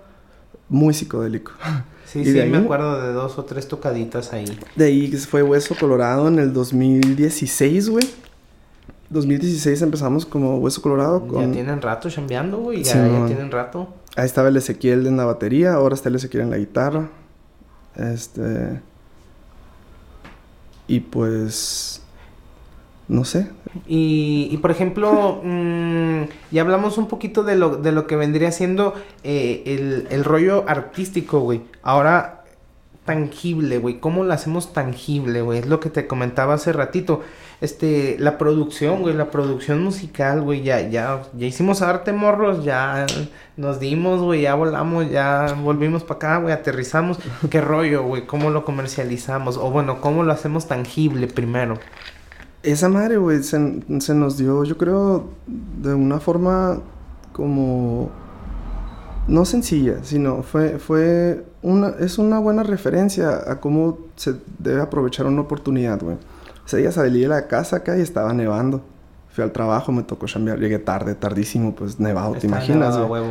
[0.69, 1.51] Muy psicodélico.
[2.07, 4.45] Sí, sí, me acuerdo de dos o tres tocaditas ahí.
[4.77, 8.05] De ahí fue Hueso Colorado en el 2016, güey.
[9.09, 11.27] 2016 empezamos como Hueso Colorado.
[11.37, 12.81] Ya tienen rato chambeando, güey.
[12.81, 13.89] Ya, ya tienen rato.
[14.17, 17.09] Ahí estaba el Ezequiel en la batería, ahora está el Ezequiel en la guitarra.
[17.95, 18.81] Este.
[20.87, 22.01] Y pues.
[23.07, 23.47] No sé.
[23.87, 28.95] Y, por ejemplo, mm, ya hablamos un poquito de lo, de lo que vendría siendo
[29.23, 31.61] eh, el, el rollo artístico, güey.
[31.83, 32.43] Ahora,
[33.05, 33.99] tangible, güey.
[33.99, 35.59] ¿Cómo lo hacemos tangible, güey?
[35.59, 37.21] Es lo que te comentaba hace ratito
[37.59, 43.05] este, la producción, güey, la producción musical, güey, ya, ya, ya hicimos arte morros, ya
[43.55, 47.17] nos dimos, güey, ya volamos, ya volvimos para acá, güey, aterrizamos.
[47.49, 48.27] ¿Qué rollo, güey?
[48.27, 49.57] ¿Cómo lo comercializamos?
[49.57, 51.79] O bueno, ¿cómo lo hacemos tangible primero?
[52.61, 56.79] Esa madre, güey, se, se nos dio, yo creo, de una forma
[57.31, 58.11] como
[59.27, 65.25] no sencilla, sino fue, fue una, es una buena referencia a cómo se debe aprovechar
[65.25, 66.17] una oportunidad, güey.
[66.67, 68.81] Ese día salí de la casa acá y estaba nevando.
[69.29, 70.59] Fui al trabajo, me tocó chambear.
[70.59, 73.23] Llegué tarde, tardísimo, pues nevado, ¿te imaginas, güey?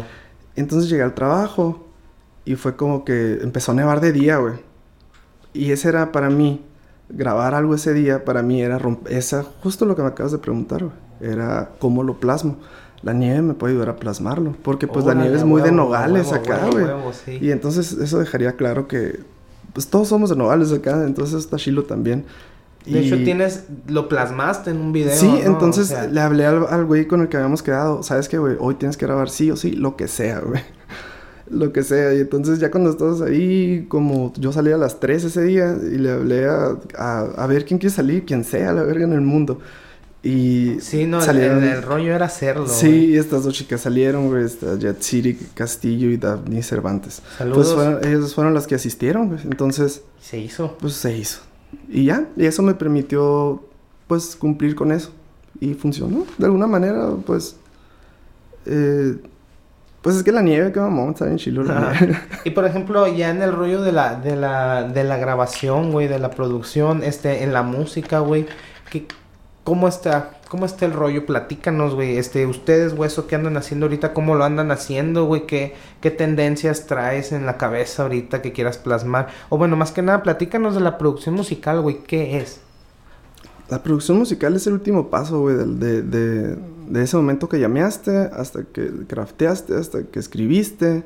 [0.55, 1.87] Entonces llegué al trabajo
[2.47, 4.55] y fue como que empezó a nevar de día, güey.
[5.53, 6.65] Y ese era para mí,
[7.11, 9.13] grabar algo ese día, para mí era romper.
[9.13, 10.97] Esa, justo lo que me acabas de preguntar, güey.
[11.21, 12.57] Era cómo lo plasmo.
[13.03, 14.57] La nieve me puede ayudar a plasmarlo.
[14.63, 16.87] Porque pues la nieve es muy de nogales acá, güey.
[17.39, 19.21] Y entonces eso dejaría claro que
[19.75, 21.05] pues todos somos de nogales acá.
[21.05, 22.25] Entonces está también.
[22.87, 25.17] De hecho, tienes, lo plasmaste en un video.
[25.17, 28.03] Sí, entonces le hablé al, güey con el que habíamos quedado.
[28.03, 28.57] ¿Sabes qué, güey?
[28.61, 30.63] Hoy tienes que grabar sí o sí, lo que sea, güey.
[31.51, 32.15] lo que sea.
[32.15, 35.99] Y entonces, ya cuando estamos ahí, como yo salí a las 3 ese día y
[35.99, 39.59] le hablé a, a, ver quién quiere salir, quien sea, la verga en el mundo.
[40.23, 42.67] Y sí, no, salieron, el, rollo era hacerlo.
[42.67, 44.45] Sí, y estas dos chicas salieron, güey,
[44.99, 47.21] City Castillo y Daphne Cervantes.
[47.21, 47.75] Pues Saludos.
[47.75, 49.41] Pues fueron, ellas fueron las que asistieron, güey.
[49.45, 50.03] Entonces.
[50.21, 50.77] Se hizo.
[50.79, 51.43] Pues se hizo.
[51.89, 53.65] Y ya, y eso me permitió
[54.07, 55.13] pues cumplir con eso.
[55.61, 56.25] Y funcionó.
[56.39, 57.57] De alguna manera, pues...
[58.67, 59.17] Eh,
[60.07, 61.65] pues es que la nieve, que mamón, está bien chilo.
[62.45, 66.07] y por ejemplo, ya en el rollo de la, de la, de la grabación, güey,
[66.07, 68.47] de la producción, este, en la música, güey,
[68.89, 69.09] ¿qué,
[69.65, 70.36] ¿cómo está?
[70.49, 71.27] ¿Cómo está el rollo?
[71.27, 72.19] Platícanos, güey.
[72.19, 75.47] Este, ustedes, güey, eso que andan haciendo ahorita, ¿cómo lo andan haciendo, güey?
[75.47, 79.29] ¿Qué, ¿Qué tendencias traes en la cabeza ahorita que quieras plasmar?
[79.49, 82.05] O bueno, más que nada, platícanos de la producción musical, güey.
[82.05, 82.61] ¿Qué es?
[83.69, 86.57] La producción musical es el último paso, güey, de, de,
[86.89, 91.05] de, ese momento que llameaste, hasta que crafteaste, hasta que escribiste.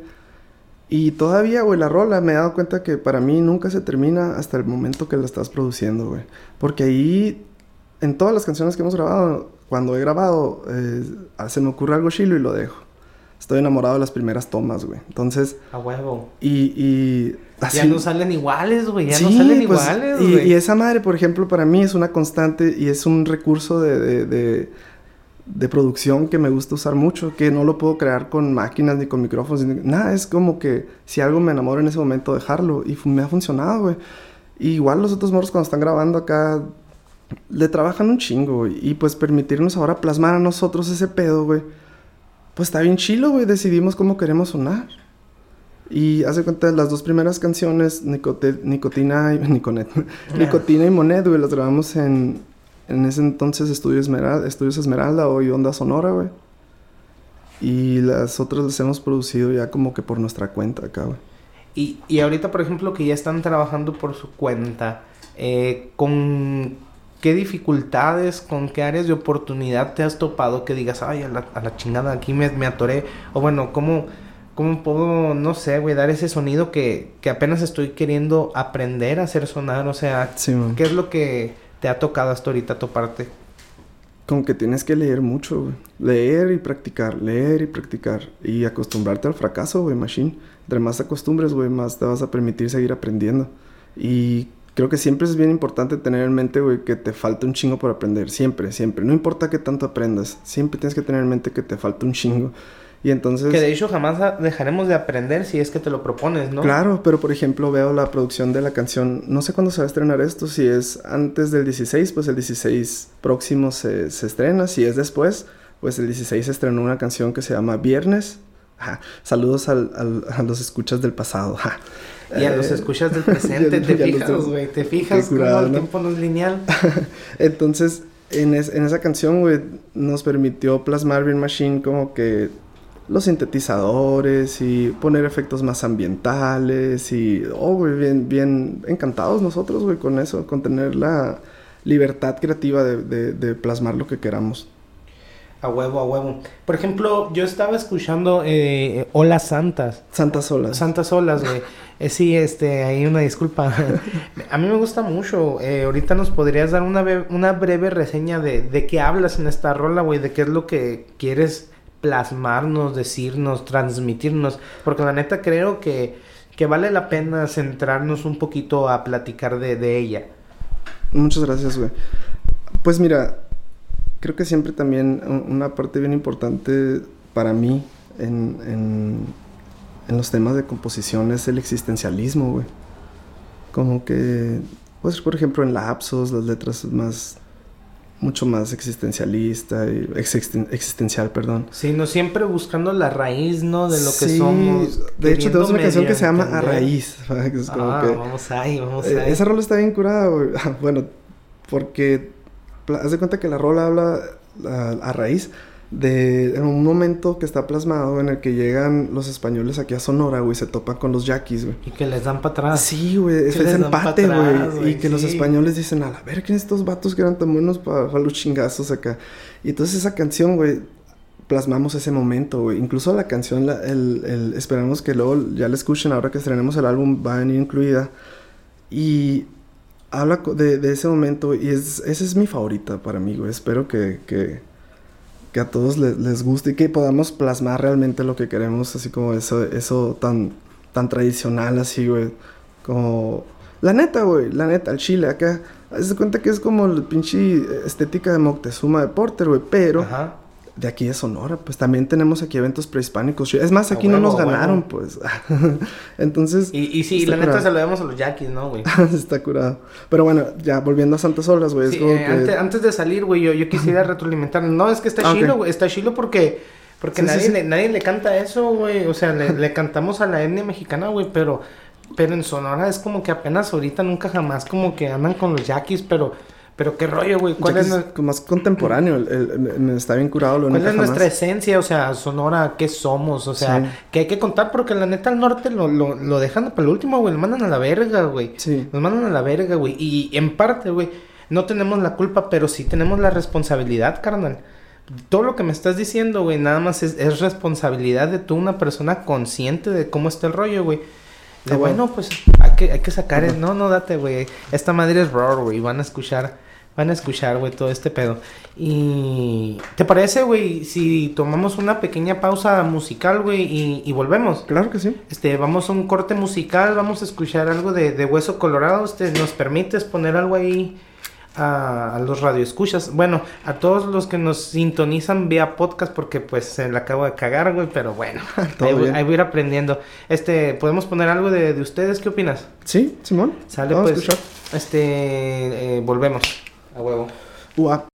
[0.91, 4.37] Y todavía, güey, la rola me he dado cuenta que para mí nunca se termina
[4.37, 6.23] hasta el momento que la estás produciendo, güey.
[6.59, 7.47] Porque ahí,
[8.01, 11.05] en todas las canciones que hemos grabado, cuando he grabado, eh,
[11.49, 12.77] se me ocurre algo chilo y lo dejo.
[13.39, 15.01] Estoy enamorado de las primeras tomas, güey.
[15.09, 15.57] Entonces...
[15.73, 16.29] A huevo.
[16.41, 16.73] Y...
[16.77, 19.07] y así, ya no salen iguales, güey.
[19.07, 20.47] Ya no salen pues, iguales, güey.
[20.47, 23.81] Y, y, esa madre, por ejemplo, para mí es una constante y es un recurso
[23.81, 24.73] de, de, de
[25.55, 29.07] de producción que me gusta usar mucho, que no lo puedo crear con máquinas ni
[29.07, 32.83] con micrófonos, ni, nada, es como que si algo me enamora en ese momento, dejarlo.
[32.87, 33.97] Y me ha funcionado, güey.
[34.59, 36.63] igual los otros morros cuando están grabando acá,
[37.49, 38.79] le trabajan un chingo, güey.
[38.83, 41.63] Y pues permitirnos ahora plasmar a nosotros ese pedo, güey.
[42.55, 43.45] Pues está bien chilo, güey.
[43.45, 44.89] Decidimos cómo queremos sonar.
[45.89, 49.39] Y hace cuenta, las dos primeras canciones, Nicotina y...
[49.49, 49.89] Niconet,
[50.39, 52.41] Nicotina y Monet, güey, las grabamos en,
[52.87, 56.29] en ese entonces Estudios Esmeralda, Estudios Esmeralda hoy Onda Sonora, güey.
[57.61, 61.19] Y las otras las hemos producido ya como que por nuestra cuenta acá, güey.
[61.75, 65.03] Y, y ahorita, por ejemplo, que ya están trabajando por su cuenta,
[65.37, 66.77] eh, ¿con
[67.21, 71.47] qué dificultades, con qué áreas de oportunidad te has topado que digas, ay, a la,
[71.55, 73.05] a la chingada, aquí me, me, atoré?
[73.33, 74.07] O bueno, ¿cómo,
[74.55, 79.25] cómo puedo, no sé, güey, dar ese sonido que, que apenas estoy queriendo aprender a
[79.25, 79.87] hacer sonar?
[79.89, 80.35] O sea,
[80.77, 83.29] ¿qué es lo que te ha tocado hasta ahorita toparte?
[84.27, 85.75] Como que tienes que leer mucho, güey.
[85.99, 88.29] Leer y practicar, leer y practicar.
[88.45, 90.39] Y acostumbrarte al fracaso, güey, machine.
[90.63, 93.49] Entre más te acostumbres, güey, más te vas a permitir seguir aprendiendo.
[93.97, 94.47] Y
[94.81, 97.79] creo que siempre es bien importante tener en mente, güey, que te falta un chingo
[97.79, 98.31] por aprender.
[98.31, 99.05] Siempre, siempre.
[99.05, 100.39] No importa qué tanto aprendas.
[100.43, 102.51] Siempre tienes que tener en mente que te falta un chingo.
[103.03, 103.53] Y entonces...
[103.53, 106.63] Que de hecho jamás dejaremos de aprender si es que te lo propones, ¿no?
[106.63, 109.85] Claro, pero por ejemplo veo la producción de la canción, no sé cuándo se va
[109.85, 114.67] a estrenar esto, si es antes del 16, pues el 16 próximo se, se estrena,
[114.67, 115.45] si es después,
[115.83, 118.39] pues el 16 se estrenó una canción que se llama Viernes.
[119.25, 121.59] Saludos al, al, a los escuchas del pasado.
[122.39, 125.99] Y a los eh, escuchas del presente, te fijas, güey, te fijas curado, el tiempo
[125.99, 126.61] no es lineal.
[127.39, 129.61] Entonces, en, es, en esa canción, güey,
[129.95, 132.51] nos permitió plasmar bien Machine como que
[133.09, 139.97] los sintetizadores y poner efectos más ambientales y, oh, güey, bien, bien encantados nosotros, güey,
[139.97, 141.41] con eso, con tener la
[141.85, 144.69] libertad creativa de, de, plasmar lo que queramos.
[145.61, 146.41] A huevo, a huevo.
[146.65, 150.05] Por ejemplo, yo estaba escuchando eh, Olas Santas.
[150.13, 150.77] Santas Olas.
[150.77, 151.63] Santas Olas, güey.
[152.01, 153.73] Eh, sí, este, hay una disculpa.
[154.51, 155.61] a mí me gusta mucho.
[155.61, 159.75] Eh, ahorita nos podrías dar una, una breve reseña de, de qué hablas en esta
[159.75, 165.81] rola, güey, de qué es lo que quieres plasmarnos, decirnos, transmitirnos, porque la neta creo
[165.81, 166.19] que,
[166.57, 170.25] que vale la pena centrarnos un poquito a platicar de, de ella.
[171.13, 171.91] Muchas gracias, güey.
[172.83, 173.41] Pues mira,
[174.21, 177.01] creo que siempre también una parte bien importante
[177.35, 177.85] para mí
[178.19, 179.27] en,
[180.11, 182.67] en los temas de composición es el existencialismo, güey.
[183.73, 184.61] Como que,
[185.03, 187.37] pues por ejemplo en lapsos, las letras más
[188.21, 191.67] mucho más existencialista y existencial, perdón.
[191.71, 193.89] Sí, no siempre buscando la raíz, ¿no?
[193.89, 195.01] De lo que somos.
[195.17, 197.17] De hecho, tenemos una canción que se llama A Raíz.
[197.31, 199.33] ah, vamos ahí, vamos eh, ahí.
[199.33, 200.49] esa rola está bien curada, güey.
[200.83, 201.05] bueno,
[201.71, 202.33] porque
[202.89, 204.21] haz de cuenta que la rola habla
[205.03, 205.51] a raíz
[205.91, 210.01] de en un momento que está plasmado en el que llegan los españoles aquí a
[210.01, 211.77] Sonora, güey, se topan con los yaquis, güey.
[211.85, 212.81] Y que les dan para atrás.
[212.81, 214.93] Sí, güey, es, empate, güey.
[214.93, 217.79] Y que los españoles dicen, a la ver, ¿quién estos vatos que eran tan buenos
[217.79, 219.19] para, los chingazos acá?
[219.65, 220.81] Y entonces esa canción, güey,
[221.49, 222.79] plasmamos ese momento, güey.
[222.79, 226.87] Incluso la canción, el, el, esperamos que luego ya la escuchen ahora que estrenemos el
[226.87, 228.11] álbum, va a venir incluida.
[228.91, 229.47] Y
[230.13, 233.51] habla de, de ese momento y es, esa es mi favorita para mí, güey.
[233.51, 234.70] Espero que, que
[235.53, 239.35] que a todos les, guste y que podamos plasmar realmente lo que queremos, así como
[239.35, 240.53] eso, eso tan,
[240.93, 242.33] tan tradicional, así, güey.
[242.85, 243.45] Como...
[243.81, 245.61] La neta, güey, la neta, el chile acá.
[246.01, 250.07] Se cuenta que es como la pinche estética de Moctezuma de Porter, güey, pero
[250.81, 253.53] de aquí de Sonora, pues también tenemos aquí eventos prehispánicos.
[253.53, 255.21] Es más, aquí no nos ganaron, pues.
[256.19, 256.71] Entonces.
[256.73, 258.83] Y, y sí, la neta se lo demos a los yaquis, ¿no, güey?
[259.15, 259.79] está curado.
[260.09, 261.95] Pero bueno, ya volviendo a Santas Olas, güey.
[261.95, 264.63] Eh, antes, de salir, güey, yo, yo quisiera retroalimentar.
[264.63, 265.71] No, es que está chilo, güey.
[265.71, 266.81] Está chilo porque.
[266.99, 269.07] Porque nadie, Le, nadie le canta eso, güey.
[269.07, 271.61] O sea, le, le cantamos a la etnia mexicana, güey, pero.
[272.17, 275.65] Pero en Sonora es como que apenas ahorita, nunca jamás, como que andan con los
[275.65, 276.33] yaquis, pero
[276.81, 277.57] Pero qué rollo, güey.
[277.57, 279.17] ¿Cuál es, más contemporáneo?
[279.17, 281.79] El, está bien curado lo ¿Cuál es nuestra esencia?
[281.79, 283.47] O sea, Sonora, ¿qué somos?
[283.49, 286.71] O sea, que hay que contar porque la neta al norte lo, lo, lo dejan
[286.71, 287.35] para el último, güey.
[287.35, 288.55] Lo mandan a la verga, güey.
[288.57, 288.89] Sí.
[288.95, 289.95] Nos mandan a la verga, güey.
[289.99, 291.11] Y en parte, güey,
[291.51, 294.61] no tenemos la culpa, pero sí tenemos la responsabilidad, carnal.
[295.29, 298.79] Todo lo que me estás diciendo, güey, nada más es, es responsabilidad de tú, una
[298.79, 301.03] persona consciente de cómo está el rollo, güey.
[301.67, 304.47] De bueno, pues hay que, hay que sacar, el, no, no, date, güey.
[304.73, 305.79] Esta madre es roar, güey.
[305.79, 306.70] Van a escuchar
[307.01, 308.37] van a escuchar, güey, todo este pedo.
[308.77, 309.81] Y...
[309.97, 314.65] ¿Te parece, güey, si tomamos una pequeña pausa musical, güey, y, volvemos?
[314.67, 315.17] Claro que sí.
[315.31, 319.07] Este, vamos a un corte musical, vamos a escuchar algo de, de Hueso Colorado.
[319.07, 321.01] Este, ¿Nos permites poner algo ahí
[321.57, 323.15] a, a, los radioescuchas?
[323.15, 327.33] Bueno, a todos los que nos sintonizan vía podcast, porque pues se la acabo de
[327.33, 328.43] cagar, güey, pero bueno,
[328.81, 330.01] ahí, voy, a ir aprendiendo.
[330.29, 332.21] Este, ¿podemos poner algo de, de ustedes?
[332.21, 332.69] ¿Qué opinas?
[332.85, 333.55] Sí, Simón.
[333.69, 334.29] Sale, pues.
[334.75, 336.70] Este, eh, volvemos.
[336.95, 337.29] A huevo.
[337.77, 338.10] Ua.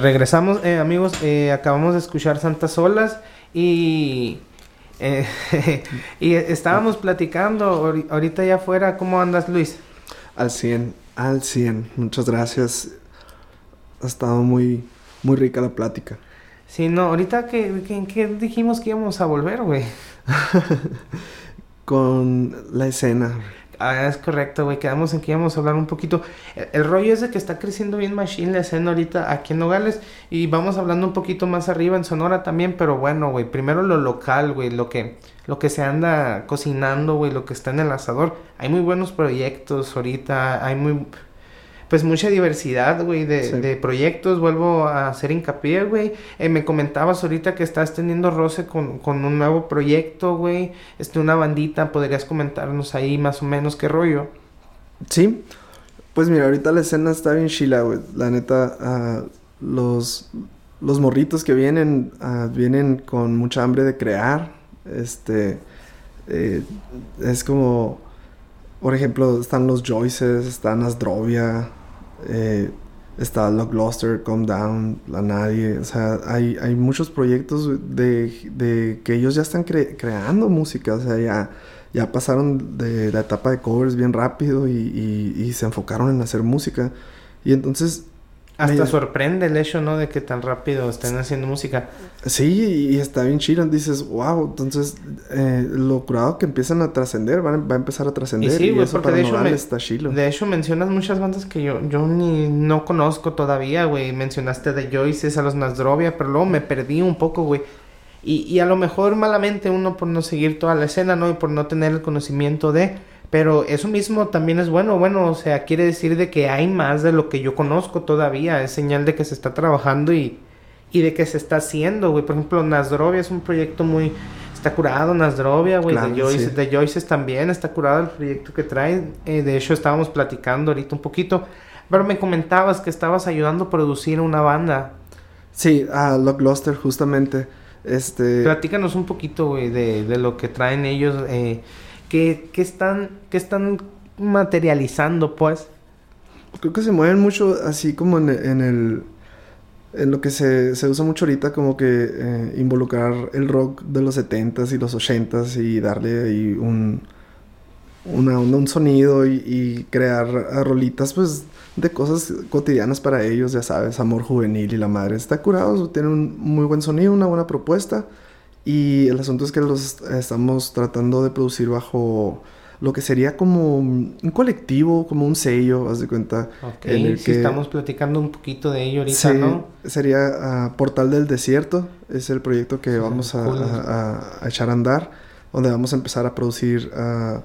[0.00, 3.18] Regresamos, eh, amigos, eh, acabamos de escuchar Santas Olas
[3.52, 4.38] y,
[4.98, 5.26] eh,
[6.20, 8.96] y estábamos platicando ahorita ya afuera.
[8.96, 9.76] ¿Cómo andas, Luis?
[10.36, 11.90] Al 100, al 100.
[11.96, 12.88] Muchas gracias.
[14.02, 14.82] Ha estado muy,
[15.22, 16.16] muy rica la plática.
[16.66, 19.84] Sí, no, ahorita que, que, dijimos que íbamos a volver, güey.
[21.84, 23.38] Con la escena.
[23.82, 24.78] Ah, es correcto, güey.
[24.78, 26.20] Quedamos en que íbamos a hablar un poquito.
[26.72, 30.00] El, rollo es de que está creciendo bien Machine la ahorita aquí en Nogales.
[30.28, 32.74] Y vamos hablando un poquito más arriba en Sonora también.
[32.76, 33.50] Pero bueno, güey.
[33.50, 34.68] Primero lo local, güey.
[34.68, 35.16] Lo que,
[35.46, 37.32] lo que se anda cocinando, güey.
[37.32, 38.36] Lo que está en el asador.
[38.58, 40.62] Hay muy buenos proyectos ahorita.
[40.66, 41.06] Hay muy
[41.90, 44.38] pues mucha diversidad, güey, de, de, proyectos.
[44.38, 46.12] Vuelvo a hacer hincapié, güey.
[46.38, 50.70] Eh, me comentabas ahorita que estás teniendo roce con, con un nuevo proyecto, güey.
[51.00, 51.90] Este, una bandita.
[51.90, 54.28] ¿Podrías comentarnos ahí más o menos qué rollo?
[55.08, 55.42] Sí.
[56.14, 57.98] Pues mira, ahorita la escena está bien chila, güey.
[58.14, 60.30] La neta, uh, los,
[60.80, 64.52] los morritos que vienen, uh, vienen con mucha hambre de crear.
[64.84, 65.58] Este,
[66.28, 66.62] eh,
[67.20, 67.98] es como,
[68.80, 71.70] por ejemplo, están los Joyces, están Asdrovia,
[72.28, 72.70] eh,
[73.18, 79.00] está Lock Gloucester, Calm Down, La Nadie, o sea, hay, hay muchos proyectos de, de
[79.04, 81.50] que ellos ya están creando música, o sea, ya,
[81.92, 84.72] ya pasaron de la etapa de covers bien rápido y,
[85.36, 86.92] y se enfocaron en hacer música.
[87.44, 88.04] Y entonces
[88.60, 89.96] hasta sorprende el hecho, ¿no?
[89.96, 91.88] De que tan rápido estén haciendo música.
[92.24, 93.64] Sí, y está bien chido.
[93.66, 94.96] Dices, wow, entonces
[95.30, 98.50] eh, lo curado que empiezan a trascender, va a empezar a trascender.
[98.50, 100.10] Sí, güey, porque de hecho, está chilo.
[100.10, 104.12] de hecho mencionas muchas bandas que yo, yo ni no conozco todavía, güey.
[104.12, 107.62] Mencionaste de Joyce, a los Nasdrovia, pero luego me perdí un poco, güey.
[108.22, 111.30] Y, y a lo mejor malamente uno por no seguir toda la escena, ¿no?
[111.30, 112.96] Y por no tener el conocimiento de...
[113.30, 117.04] Pero eso mismo también es bueno, bueno, o sea, quiere decir de que hay más
[117.04, 120.40] de lo que yo conozco todavía, es señal de que se está trabajando y,
[120.90, 122.24] y de que se está haciendo, güey.
[122.24, 124.12] Por ejemplo, Nasdrovia es un proyecto muy...
[124.52, 129.04] Está curado Nasdrovia, güey, de, Joyce, de Joyces también está curado el proyecto que trae.
[129.24, 131.46] Eh, de hecho, estábamos platicando ahorita un poquito.
[131.88, 134.92] Pero me comentabas que estabas ayudando a producir una banda.
[135.50, 137.46] Sí, a Lock Luster, justamente.
[137.84, 138.42] Este...
[138.42, 141.24] Platícanos un poquito, güey, de, de lo que traen ellos.
[141.28, 141.62] Eh,
[142.10, 143.78] ¿Qué, están, qué están
[144.18, 145.68] materializando, pues?
[146.58, 149.04] Creo que se mueven mucho así como en, el...
[149.92, 154.18] En lo que se, usa mucho ahorita como que eh, involucrar el rock de los
[154.18, 157.02] 70s y los 80s y darle ahí un,
[158.04, 160.26] un sonido y, crear
[160.64, 161.44] rolitas pues
[161.76, 165.14] de cosas cotidianas para ellos, ya sabes, amor juvenil y la madre.
[165.14, 168.06] Está curado, tiene un muy buen sonido, una buena propuesta.
[168.64, 172.42] Y el asunto es que los estamos tratando de producir bajo
[172.80, 176.48] lo que sería como un colectivo, como un sello, haz de cuenta.
[176.62, 177.32] Ok, en el que...
[177.32, 179.66] estamos platicando un poquito de ello ahorita, ¿no?
[179.84, 185.10] Sería ah, Portal del Desierto, es el proyecto que vamos a, echar a andar,
[185.52, 186.90] donde vamos a empezar a producir...
[186.94, 187.40] Uh,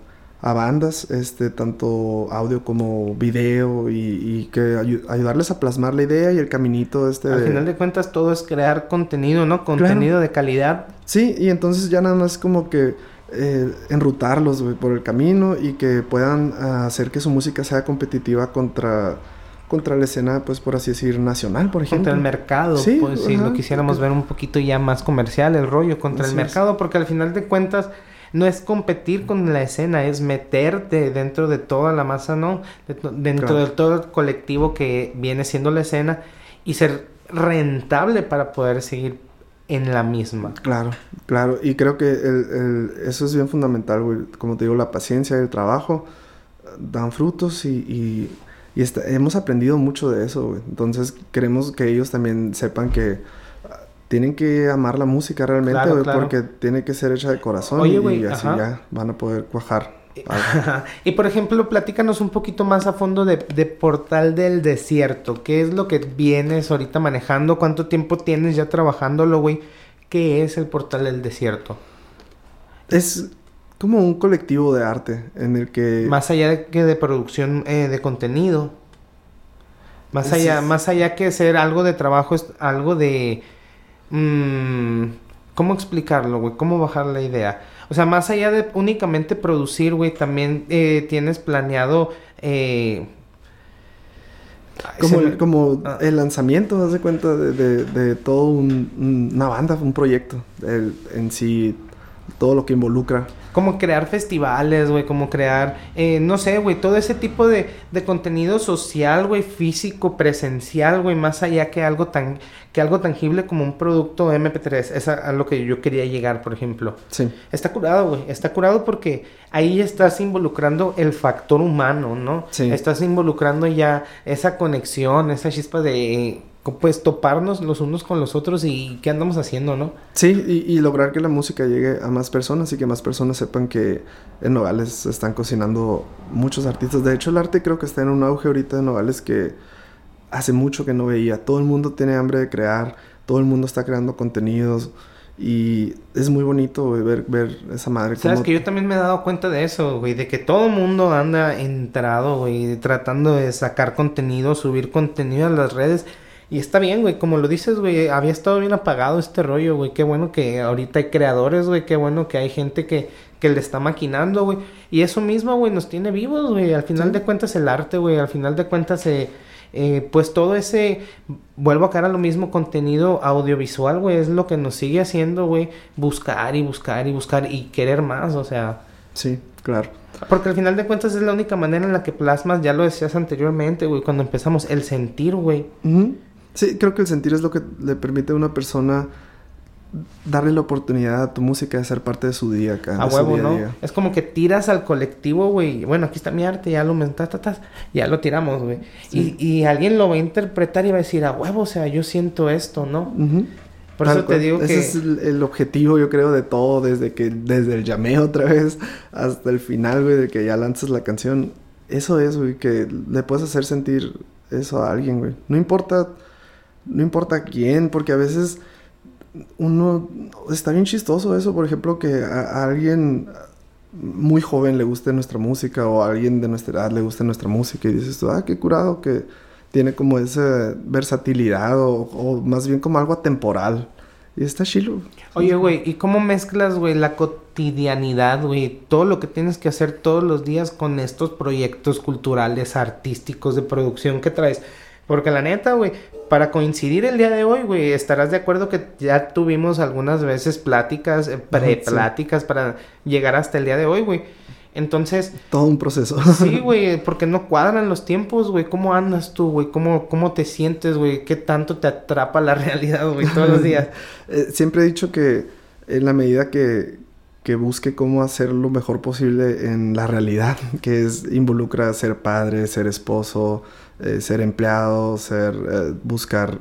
[0.46, 4.78] a bandas, este, tanto audio como video y, que
[5.10, 7.34] ayudarles a plasmar la idea y el caminito este.
[7.34, 9.66] Al final de cuentas todo es crear contenido, ¿no?
[9.66, 10.86] Contenido de calidad.
[11.06, 12.94] Sí, y entonces ya nada más como que
[13.32, 19.16] eh, enrutarlos por el camino y que puedan hacer que su música sea competitiva contra
[19.68, 22.12] contra la escena, pues por así decir, nacional, por ejemplo.
[22.12, 25.66] Contra el mercado, sí, pues si lo quisiéramos ver un poquito ya más comercial, el
[25.66, 27.90] rollo contra el mercado, porque al final de cuentas
[28.36, 32.64] no es competir con la escena, es meterte dentro de toda la masa, ¿no?
[33.14, 36.20] dentro de todo el colectivo que viene siendo la escena
[36.66, 39.20] y ser rentable para poder seguir
[39.70, 40.54] en la misma.
[40.62, 40.92] Claro,
[41.28, 41.60] claro.
[41.64, 42.12] Y creo que
[43.06, 44.26] eso es bien fundamental, güey.
[44.38, 46.06] Como te digo, la paciencia y el trabajo
[46.78, 48.30] dan frutos y,
[48.76, 50.62] hemos aprendido mucho de eso, güey.
[50.68, 53.22] Entonces queremos que ellos también sepan que
[54.08, 58.46] tienen que amar la música realmente, porque tiene que ser hecha de corazón y, así
[58.46, 60.06] ya van a poder cuajar.
[61.04, 65.44] y por ejemplo, platícanos un poquito más a fondo de, Portal del Desierto.
[65.44, 67.58] ¿Qué es lo que vienes ahorita manejando?
[67.60, 69.62] ¿Cuánto tiempo tienes ya trabajándolo, güey?
[70.10, 71.78] ¿Qué es el Portal del Desierto?
[72.90, 73.32] Es
[73.78, 76.06] como un colectivo de arte en el que...
[76.08, 78.72] Más allá de que de producción eh, de contenido.
[80.12, 83.44] Más allá, más allá que ser algo de trabajo, es algo de
[84.10, 85.06] Mm,
[85.56, 86.56] ¿Cómo explicarlo, güey?
[86.58, 87.62] ¿Cómo bajar la idea?
[87.90, 92.12] O sea, más allá de únicamente producir, güey, también eh, tienes planeado...
[92.42, 93.08] Eh,
[95.00, 95.98] como, el, como ah.
[96.02, 101.76] el lanzamiento, haz de cuenta, de, de, todo una banda, un proyecto, en sí,
[102.38, 103.26] todo lo que involucra.
[103.56, 108.04] Como crear festivales, güey, como crear, eh, no sé, güey, todo ese tipo de, de
[108.04, 112.40] contenido social, güey, físico, presencial, güey, más allá que algo tan,
[112.74, 114.92] que algo tangible como un producto MP3.
[114.96, 116.98] Es a, lo que yo quería llegar, por ejemplo.
[117.08, 117.34] Sí.
[117.50, 122.48] Está curado, güey, está curado porque ahí estás involucrando el factor humano, ¿no?
[122.52, 122.70] Sí.
[122.70, 126.42] Estás involucrando ya esa conexión, esa chispa de
[126.74, 129.94] pues toparnos los unos con los otros y qué andamos haciendo, ¿no?
[130.14, 133.38] Sí, y, y, lograr que la música llegue a más personas y que más personas
[133.38, 134.04] sepan que
[134.42, 137.04] en Nogales están cocinando muchos artistas.
[137.04, 139.54] De hecho, el arte creo que está en un auge ahorita en Nogales que
[140.32, 141.46] hace mucho que no veía.
[141.46, 142.96] Todo el mundo tiene hambre de crear,
[143.26, 144.90] todo el mundo está creando contenidos.
[145.38, 148.16] Y es muy bonito ver, ver esa madre.
[148.16, 150.72] Sabes que yo también me he dado cuenta de eso, güey, de que todo el
[150.72, 156.06] mundo anda entrado, güey, tratando de sacar contenido, subir contenido a las redes.
[156.50, 159.94] Y está bien, güey, como lo dices, güey, había estado bien apagado este rollo, güey.
[159.94, 163.60] Qué bueno que ahorita hay creadores, güey, qué bueno que hay gente que, que le
[163.60, 164.60] está maquinando, güey.
[164.92, 166.74] Y eso mismo, güey, nos tiene vivos, güey.
[166.74, 169.30] Al final de cuentas el arte, güey, al final de cuentas, eh,
[169.74, 171.02] eh, pues todo ese,
[171.56, 175.48] vuelvo a caer a lo mismo, contenido audiovisual, güey, es lo que nos sigue haciendo,
[175.48, 178.84] güey, buscar y buscar y buscar y querer más, o sea.
[179.14, 179.90] Sí, claro.
[180.30, 182.84] Porque al final de cuentas es la única manera en la que plasmas, ya lo
[182.84, 185.66] decías anteriormente, güey, cuando empezamos, el sentir, güey.
[186.56, 189.08] Sí, creo que el sentir es lo que le permite a una persona
[190.26, 192.98] darle la oportunidad a tu música de ser parte de su día acá.
[192.98, 193.58] A huevo, ¿no?
[193.82, 195.86] Es como que tiras al colectivo, güey.
[195.86, 196.96] Bueno, aquí está mi arte, ya lo
[197.94, 198.80] ya lo tiramos, güey.
[199.12, 201.88] Y, y, alguien lo va a interpretar y va a decir, a huevo, o sea,
[201.88, 203.14] yo siento esto, ¿no?
[203.98, 204.66] Por eso te digo que...
[204.66, 208.78] Ese es el, objetivo, yo creo, de todo, desde que, desde el llameo otra vez
[209.12, 211.54] hasta el final, güey, de que ya lanzas la canción.
[211.88, 214.20] Eso es, güey, que le puedes hacer sentir
[214.52, 215.34] eso a alguien, güey.
[215.48, 216.10] No importa
[216.86, 218.60] no importa quién, porque a veces
[219.58, 220.10] uno
[220.52, 223.30] está bien chistoso eso, por ejemplo, que a, alguien
[223.92, 227.48] muy joven le guste nuestra música o a alguien de nuestra edad le guste nuestra
[227.48, 229.24] música y dices ah, qué curado que
[229.72, 233.90] tiene como esa versatilidad o, más bien como algo atemporal.
[234.38, 235.02] Y está chilo.
[235.34, 238.82] Oye, güey, ¿y cómo mezclas, güey, la cotidianidad, güey?
[238.90, 243.62] Todo lo que tienes que hacer todos los días con estos proyectos culturales, artísticos, de
[243.62, 244.62] producción que traes.
[245.08, 245.92] Porque la neta, güey,
[246.36, 250.58] para coincidir el día de hoy, güey, estarás de acuerdo que ya tuvimos algunas veces
[250.58, 252.76] pláticas, eh, pre-pláticas para
[253.06, 254.24] llegar hasta el día de hoy, güey.
[254.74, 255.32] Entonces...
[255.50, 256.22] Todo un proceso.
[256.34, 258.66] sí, güey, porque no cuadran los tiempos, güey.
[258.66, 259.72] ¿Cómo andas tú, güey?
[259.72, 261.24] ¿Cómo, ¿Cómo te sientes, güey?
[261.24, 263.88] ¿Qué tanto te atrapa la realidad, güey, todos los días?
[264.28, 265.48] Eh, siempre he dicho que
[265.88, 267.00] en la medida que,
[267.44, 272.68] que busque cómo hacer lo mejor posible en la realidad, que es involucra ser padre,
[272.68, 273.64] ser esposo,
[274.00, 276.60] eh, ser empleado, ser eh, buscar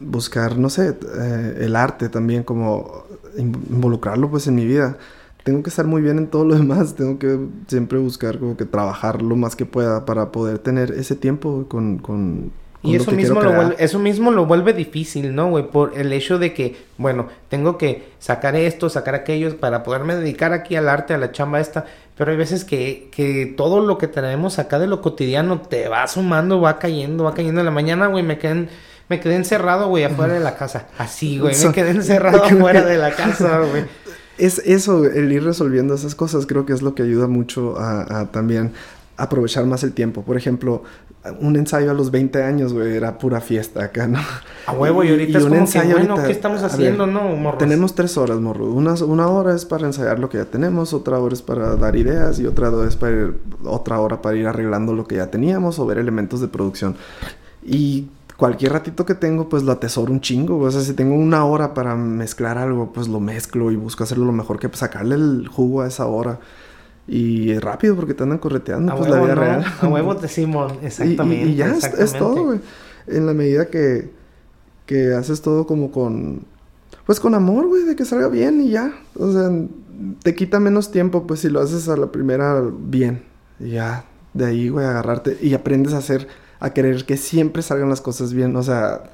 [0.00, 3.04] buscar no sé eh, el arte también como
[3.36, 4.96] involucrarlo pues en mi vida.
[5.44, 8.64] Tengo que estar muy bien en todo lo demás tengo que siempre buscar como que
[8.64, 12.52] trabajar lo más que pueda para poder tener ese tiempo con, con
[12.82, 15.68] y eso mismo, lo vuelve, eso mismo lo vuelve difícil, ¿no, güey?
[15.68, 20.52] Por el hecho de que, bueno, tengo que sacar esto, sacar aquello para poderme dedicar
[20.52, 21.86] aquí al arte, a la chamba esta.
[22.16, 26.06] Pero hay veces que, que todo lo que tenemos acá de lo cotidiano te va
[26.06, 27.60] sumando, va cayendo, va cayendo.
[27.60, 28.68] En la mañana, güey, me quedé,
[29.08, 30.86] me quedé encerrado, güey, afuera de la casa.
[30.98, 33.84] Así, güey, me quedé encerrado afuera de la casa, güey.
[34.36, 38.20] Es eso, el ir resolviendo esas cosas creo que es lo que ayuda mucho a,
[38.20, 38.72] a también
[39.16, 40.22] aprovechar más el tiempo.
[40.22, 40.84] Por ejemplo,
[41.40, 44.18] un ensayo a los 20 años, güey, era pura fiesta acá, ¿no?
[44.66, 47.58] A huevo, y ahorita es un como ensayo que, bueno, ¿qué estamos haciendo, no, morros?
[47.58, 48.66] Tenemos tres horas, morro.
[48.66, 51.96] Una, una hora es para ensayar lo que ya tenemos, otra hora es para dar
[51.96, 55.30] ideas y otra hora es para ir, otra hora para ir arreglando lo que ya
[55.30, 56.96] teníamos o ver elementos de producción.
[57.62, 58.08] Y
[58.38, 60.58] cualquier ratito que tengo, pues lo atesoro un chingo.
[60.58, 64.24] O sea, si tengo una hora para mezclar algo, pues lo mezclo y busco hacerlo
[64.24, 66.38] lo mejor que pues, sacarle el jugo a esa hora.
[67.08, 69.64] Y es rápido porque te andan correteando, pues la vida real.
[69.80, 71.48] A huevo de Simón, exactamente.
[71.48, 72.60] Y, ya Es, todo, güey.
[73.06, 74.10] En la medida que,
[74.84, 76.42] que haces todo como con.
[77.06, 78.92] Pues con amor, güey, de que salga bien y ya.
[79.16, 79.50] O sea,
[80.22, 83.22] te quita menos tiempo, pues si lo haces a la primera bien.
[83.58, 84.04] Y ya,
[84.34, 85.38] de ahí, güey, agarrarte.
[85.40, 86.28] Y aprendes a hacer,
[86.60, 88.54] a querer que siempre salgan las cosas bien.
[88.56, 89.04] O sea,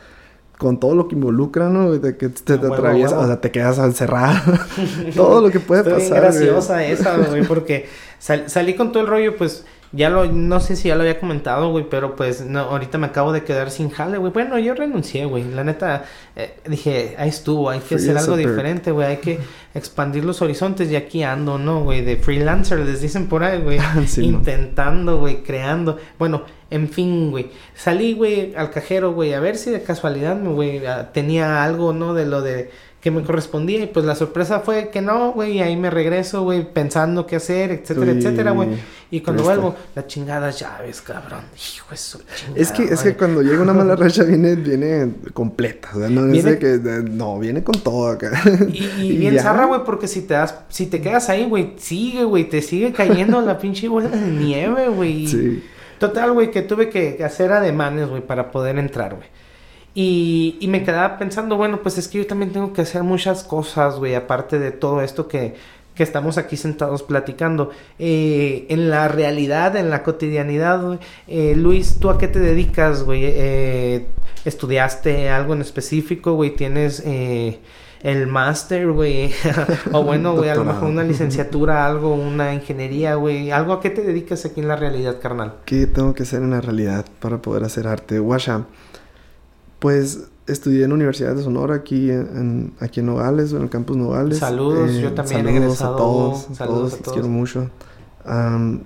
[0.59, 1.93] con todo lo que involucra, ¿no?
[1.93, 4.59] De que te, te atraviesas, o sea, te quedas encerrado.
[5.15, 6.01] todo lo que puede pasar.
[6.01, 7.89] Es graciosa esa, güey, porque
[8.19, 11.71] salí con todo el rollo, pues ya lo, no sé si ya lo había comentado,
[11.71, 14.33] güey, pero pues no, ahorita me acabo de quedar sin jale, güey.
[14.33, 15.45] Bueno, yo renuncié, güey.
[15.45, 19.07] La neta, eh, dije, ahí estuvo, hay que hacer algo diferente, güey.
[19.07, 19.39] Hay que
[19.73, 22.03] expandir los horizontes y aquí ando, ¿no, güey?
[22.03, 23.79] De freelancer, les dicen por ahí, güey.
[24.17, 25.97] intentando, güey, creando.
[26.19, 26.43] Bueno,
[26.75, 27.47] en fin, güey.
[27.77, 32.15] Salí, güey, al cajero, güey, a ver si de casualidad, güey, tenía algo, ¿no?
[32.15, 32.69] De lo de
[33.01, 36.43] que me correspondía y pues la sorpresa fue que no, güey, y ahí me regreso,
[36.43, 38.71] güey, pensando qué hacer, etcétera, etcétera, güey.
[39.11, 41.43] Y cuando vuelvo, la chingada llaves, cabrón.
[41.55, 45.13] Hijo de su chingada, Es que, es que cuando llega una mala racha viene, viene
[45.33, 46.59] completa, o sea, no viene...
[46.59, 48.33] que, no, viene con todo acá.
[48.73, 52.25] Y, y bien zarra, güey, porque si te das, si te quedas ahí, güey, sigue,
[52.25, 55.29] güey, te sigue cayendo la pinche bola de nieve, güey.
[55.29, 55.63] Sí.
[55.99, 59.29] Total, güey, que tuve que hacer ademanes, güey, para poder entrar, güey.
[59.95, 63.97] Y, me quedaba pensando, bueno, pues es que yo también tengo que hacer muchas cosas,
[63.97, 65.55] güey, aparte de todo esto que,
[65.95, 67.71] que estamos aquí sentados platicando.
[68.01, 73.05] Eh, en la realidad, en la cotidianidad, güey, eh, Luis, ¿tú a qué te dedicas,
[73.05, 73.23] güey?
[73.25, 74.07] Eh,
[74.45, 76.51] ¿Estudiaste algo en específico, güey?
[76.57, 77.03] ¿Tienes
[78.05, 79.33] el máster, güey?
[79.93, 83.51] o bueno, güey, a lo mejor una licenciatura, algo, una ingeniería, güey.
[83.51, 85.55] ¿Algo a qué te dedicas aquí en la realidad, carnal?
[85.65, 88.19] ¿Qué tengo que hacer en la realidad para poder hacer arte?
[88.19, 88.67] Guasha.
[89.79, 93.97] Pues estudié en la Universidad de Sonora aquí en, aquí en Nogales, en el campus
[93.97, 94.39] Nogales.
[94.39, 95.95] Saludos, yo eh, también he egresado.
[95.95, 97.71] A todos, saludos a todos, los quiero mucho.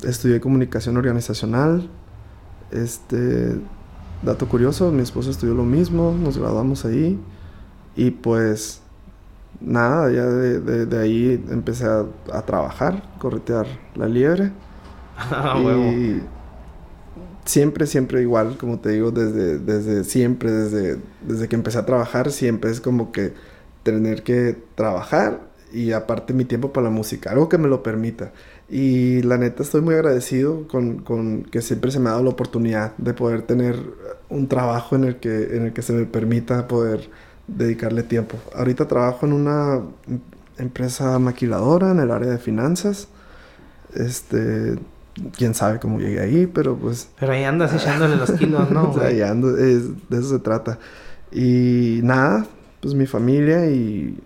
[0.07, 1.91] estudié comunicación organizacional.
[2.71, 3.57] Este,
[4.23, 7.19] dato curioso, mi esposo estudió lo mismo, nos graduamos ahí.
[7.97, 8.81] Y pues,
[9.61, 14.53] nada, ya de, de, ahí empecé a, a, trabajar, corretear la liebre.
[15.21, 16.23] Ah, y
[17.45, 22.31] siempre, siempre igual, como te digo, desde, desde siempre, desde, desde que empecé a trabajar,
[22.31, 23.33] siempre es como que
[23.83, 28.33] tener que trabajar y aparte mi tiempo para la música, algo que me lo permita.
[28.69, 32.31] Y la neta estoy muy agradecido con, con, que siempre se me ha dado la
[32.31, 33.77] oportunidad de poder tener
[34.29, 37.11] un trabajo en el que, en el que se me permita poder
[37.49, 38.39] dedicarle tiempo.
[38.55, 39.81] Ahorita trabajo en una
[40.59, 43.09] empresa maquiladora en el área de finanzas.
[43.95, 44.79] Este,
[45.37, 47.09] quién sabe cómo llegué ahí, pero pues...
[47.19, 48.95] Pero ahí andas echándole los kilos, ¿no?
[49.03, 49.79] ahí ando, de
[50.11, 50.79] eso se trata.
[51.33, 52.47] Y nada,
[52.81, 54.19] pues mi familia y...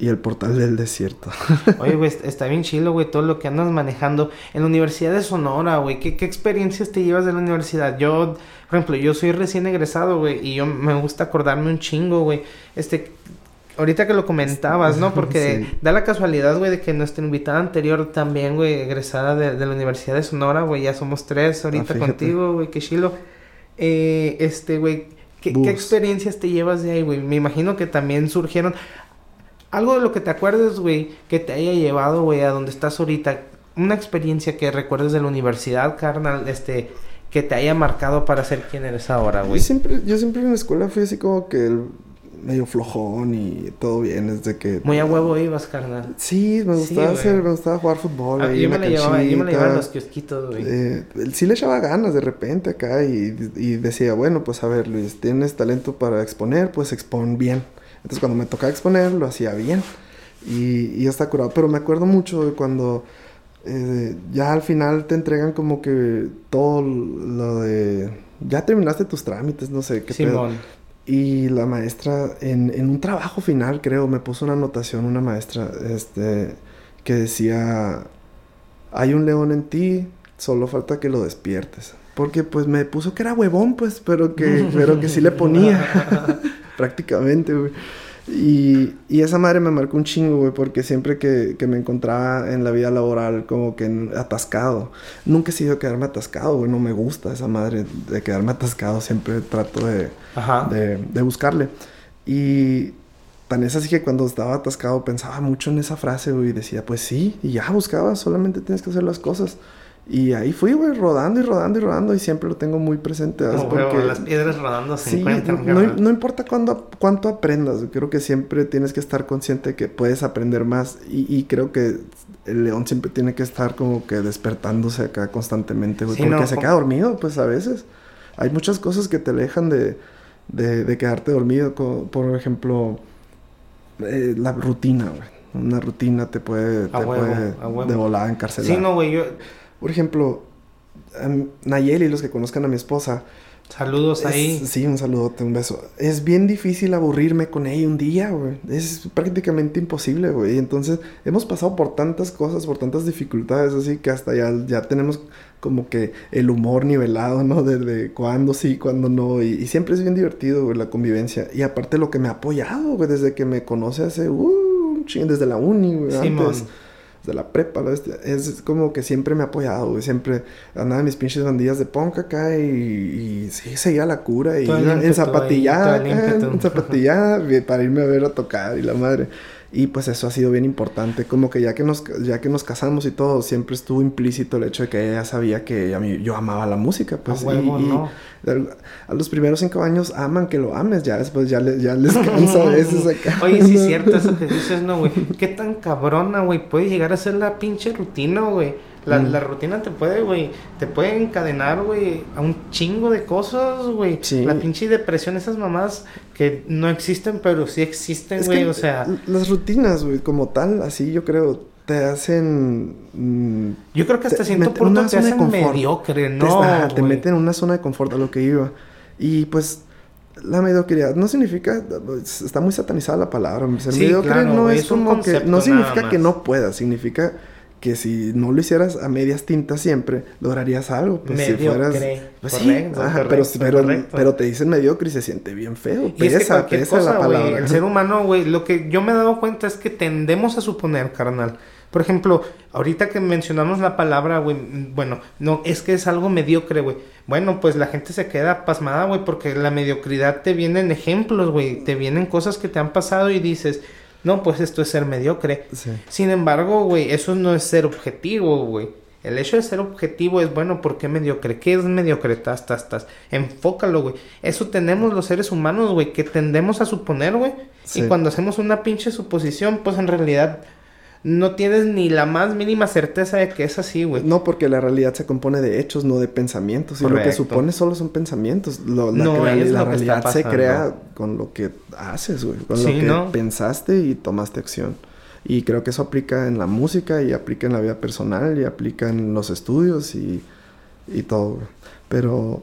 [0.00, 1.30] Y el portal del desierto.
[1.78, 4.30] Oye, güey, está bien chilo, güey, todo lo que andas manejando.
[4.54, 7.98] En la Universidad de Sonora, güey, ¿qué, ¿qué experiencias te llevas de la universidad?
[7.98, 8.38] Yo,
[8.70, 12.44] por ejemplo, yo soy recién egresado, güey, y yo me gusta acordarme un chingo, güey.
[12.76, 13.12] Este,
[13.76, 15.12] ahorita que lo comentabas, ¿no?
[15.12, 19.72] Porque da la casualidad, güey, de que nuestra invitada anterior también, güey, egresada de, la
[19.72, 23.12] Universidad de Sonora, güey, ya somos tres ahorita ah, contigo, güey, qué chilo.
[23.76, 25.08] Eh, este, güey,
[25.40, 27.20] ¿qué, experiencias te llevas de ahí, güey?
[27.20, 28.74] Me imagino que también surgieron...
[29.70, 32.98] Algo de lo que te acuerdes, güey, que te haya llevado, güey, a donde estás
[32.98, 33.42] ahorita.
[33.76, 36.90] Una experiencia que recuerdes de la universidad, carnal, este
[37.30, 39.60] que te haya marcado para ser quien eres ahora, güey.
[39.60, 41.84] Yo siempre, yo siempre en la escuela fui así como que el
[42.42, 44.80] medio flojón y todo bien desde que...
[44.82, 46.14] Muy a huevo ibas, carnal.
[46.16, 48.42] Sí, me gustaba hacer, me gustaba jugar fútbol.
[48.42, 50.64] Ah, yo, me la llevaba, yo me la llevaba los kiosquitos, güey.
[50.66, 54.88] Eh, sí le echaba ganas de repente acá y, y, decía, bueno, pues a ver,
[54.88, 57.62] Luis, tienes talento para exponer, pues expon bien.
[58.02, 59.82] Entonces cuando me tocaba exponer, lo hacía bien.
[60.46, 61.50] Y, y está curado.
[61.54, 63.04] Pero me acuerdo mucho de cuando...
[63.66, 69.70] Eh, ya al final te entregan como que todo lo de ya terminaste tus trámites,
[69.70, 70.56] no sé qué Simón.
[71.06, 75.70] Y la maestra, en, en, un trabajo final, creo, me puso una anotación, una maestra,
[75.88, 76.54] este,
[77.02, 78.04] que decía,
[78.92, 81.94] hay un león en ti, solo falta que lo despiertes.
[82.14, 85.84] Porque pues me puso que era huevón, pues, pero que, pero que sí le ponía,
[86.80, 87.72] prácticamente, güey.
[88.26, 92.52] Y, y, esa madre me marcó un chingo, güey, porque siempre que, que, me encontraba
[92.52, 94.92] en la vida laboral como que atascado,
[95.24, 99.40] nunca he sido quedarme atascado, güey, no me gusta esa madre de quedarme atascado, siempre
[99.40, 100.10] trato de,
[100.70, 101.68] de, de, buscarle.
[102.24, 102.92] Y
[103.48, 106.86] tan es así que cuando estaba atascado pensaba mucho en esa frase, güey, y decía,
[106.86, 109.56] pues sí, y ya buscaba, solamente tienes que hacer las cosas.
[110.08, 113.44] Y ahí fui, güey, rodando y rodando y rodando y siempre lo tengo muy presente.
[113.68, 118.92] porque las piedras rodando se sí, No, importa cuándo, cuánto aprendas, creo que siempre tienes
[118.92, 121.98] que estar consciente que puedes aprender más y, creo que
[122.46, 126.72] el león siempre tiene que estar como que despertándose acá constantemente, güey, porque se queda
[126.72, 127.84] dormido, pues a veces.
[128.36, 129.96] Hay muchas cosas que te alejan de,
[130.48, 132.98] de, quedarte dormido, por ejemplo,
[134.00, 135.40] eh, la rutina, güey.
[135.52, 137.54] Una rutina te puede, te puede
[137.86, 138.70] de volada encarcelar.
[138.70, 139.24] Sí, no, güey, yo
[139.80, 140.42] por ejemplo,
[141.64, 143.24] Nayeli, los que conozcan a mi esposa.
[143.68, 144.60] Saludos ahí.
[144.64, 145.80] Sí, un saludote, un beso.
[145.96, 148.58] Es bien difícil aburrirme con ella un día, güey.
[148.68, 150.58] Es prácticamente imposible, güey.
[150.58, 155.20] Entonces, hemos pasado por tantas cosas, por tantas dificultades, así que hasta ya, ya tenemos
[155.60, 157.62] como que el humor nivelado, ¿no?
[157.62, 159.40] De, cuándo sí, cuándo no.
[159.40, 161.48] Y, siempre es bien divertido, güey, la convivencia.
[161.54, 165.46] Y aparte lo que me ha apoyado, güey, desde que me conoce hace, uh, desde
[165.46, 166.64] la uni, güey, antes
[167.26, 170.02] de la prepa, la bestia, es como que siempre me ha apoyado, güey.
[170.02, 170.42] Siempre
[170.74, 174.58] andaba en mis pinches bandillas de punk acá y, y sí, seguía la cura.
[174.60, 178.94] Y en zapatillada, acá, en zapatillada, vi- para irme a ver a tocar y la
[178.94, 179.28] madre.
[179.72, 181.24] Y pues eso ha sido bien importante.
[181.26, 184.64] Como que ya que nos, ya que nos casamos y todo, siempre estuvo implícito el
[184.64, 187.18] hecho de que ella sabía que a mí, yo amaba la música.
[187.18, 188.08] Pues, A huevo, y, y ¿no?
[189.06, 192.16] a los primeros cinco años aman que lo ames, ya después ya, le- ya les
[192.16, 193.38] cansa a veces acá.
[193.44, 195.12] Oye, sí es cierto eso que dices, no, güey.
[195.38, 198.74] Qué tan cabrona, güey, puede llegar a ser la pinche rutina, güey.
[199.06, 199.32] La, Mm.
[199.32, 204.18] la rutina te puede, güey, te puede encadenar, güey, a un chingo de cosas, güey.
[204.20, 204.44] Sí.
[204.44, 209.06] La pinche depresión, esas mamás que no existen, pero sí existen, güey, o sea...
[209.26, 212.94] las rutinas, güey, como tal, así yo creo, te hacen...
[213.14, 215.72] mm, Yo creo que hasta en punto una te zona de confort.
[215.72, 216.88] mediocre, te, ¿no?
[216.94, 218.70] te meten en una zona de confort a lo que iba.
[219.18, 219.82] Y pues
[220.44, 221.82] la mediocridad no significa,
[222.22, 223.66] está muy satanizada la palabra.
[223.80, 226.76] Ser Sí, mediocre claro, no es es un como que, no significa que no puedas,
[226.76, 227.32] significa
[227.80, 231.22] que si no lo hicieras a medias tintas siempre, lograrías algo.
[231.24, 232.20] Pues si Mediocre, fueras...
[232.40, 234.16] Pues sí, correcto, ajá, correcto, pero, pero, correcto.
[234.16, 236.12] pero te dicen mediocre y se siente bien feo.
[236.16, 237.58] Y es que Pesa, pesa cosa, la palabra.
[237.58, 240.60] el ser humano, güey, lo que yo me he dado cuenta es que tendemos a
[240.60, 241.58] suponer, carnal.
[241.90, 244.56] Por ejemplo, ahorita que mencionamos la palabra, güey,
[244.94, 246.98] bueno, no, es que es algo mediocre, güey.
[247.26, 251.82] Bueno, pues la gente se queda pasmada, güey, porque la mediocridad te vienen ejemplos, güey,
[251.82, 253.80] te vienen cosas que te han pasado y dices,
[254.24, 255.66] no, pues esto es ser mediocre.
[255.72, 255.90] Sí.
[256.08, 258.88] Sin embargo, güey, eso no es ser objetivo, güey.
[259.22, 261.58] El hecho de ser objetivo es bueno, ¿por qué mediocre?
[261.58, 262.36] ¿Qué es mediocre?
[262.36, 263.06] Tas, tas, tas.
[263.30, 264.14] Enfócalo, güey.
[264.42, 267.52] Eso tenemos los seres humanos, güey, que tendemos a suponer, güey.
[267.84, 268.00] Sí.
[268.00, 270.60] Y cuando hacemos una pinche suposición, pues en realidad
[271.22, 274.22] no tienes ni la más mínima certeza de que es así, güey.
[274.24, 277.00] No, porque la realidad se compone de hechos, no de pensamientos.
[277.00, 277.36] Y lo que Correcto.
[277.36, 278.80] supones solo son pensamientos.
[278.80, 282.58] Lo- la No es la lo realidad se crea con lo que haces, güey.
[282.60, 283.32] Con Sí, lo que ¿no?
[283.32, 284.96] pensaste y tomaste acción.
[285.44, 288.64] Y creo que eso aplica en la música y aplica en la vida personal y
[288.64, 290.42] aplica en los estudios y,
[291.08, 291.58] y todo.
[292.08, 292.62] Pero,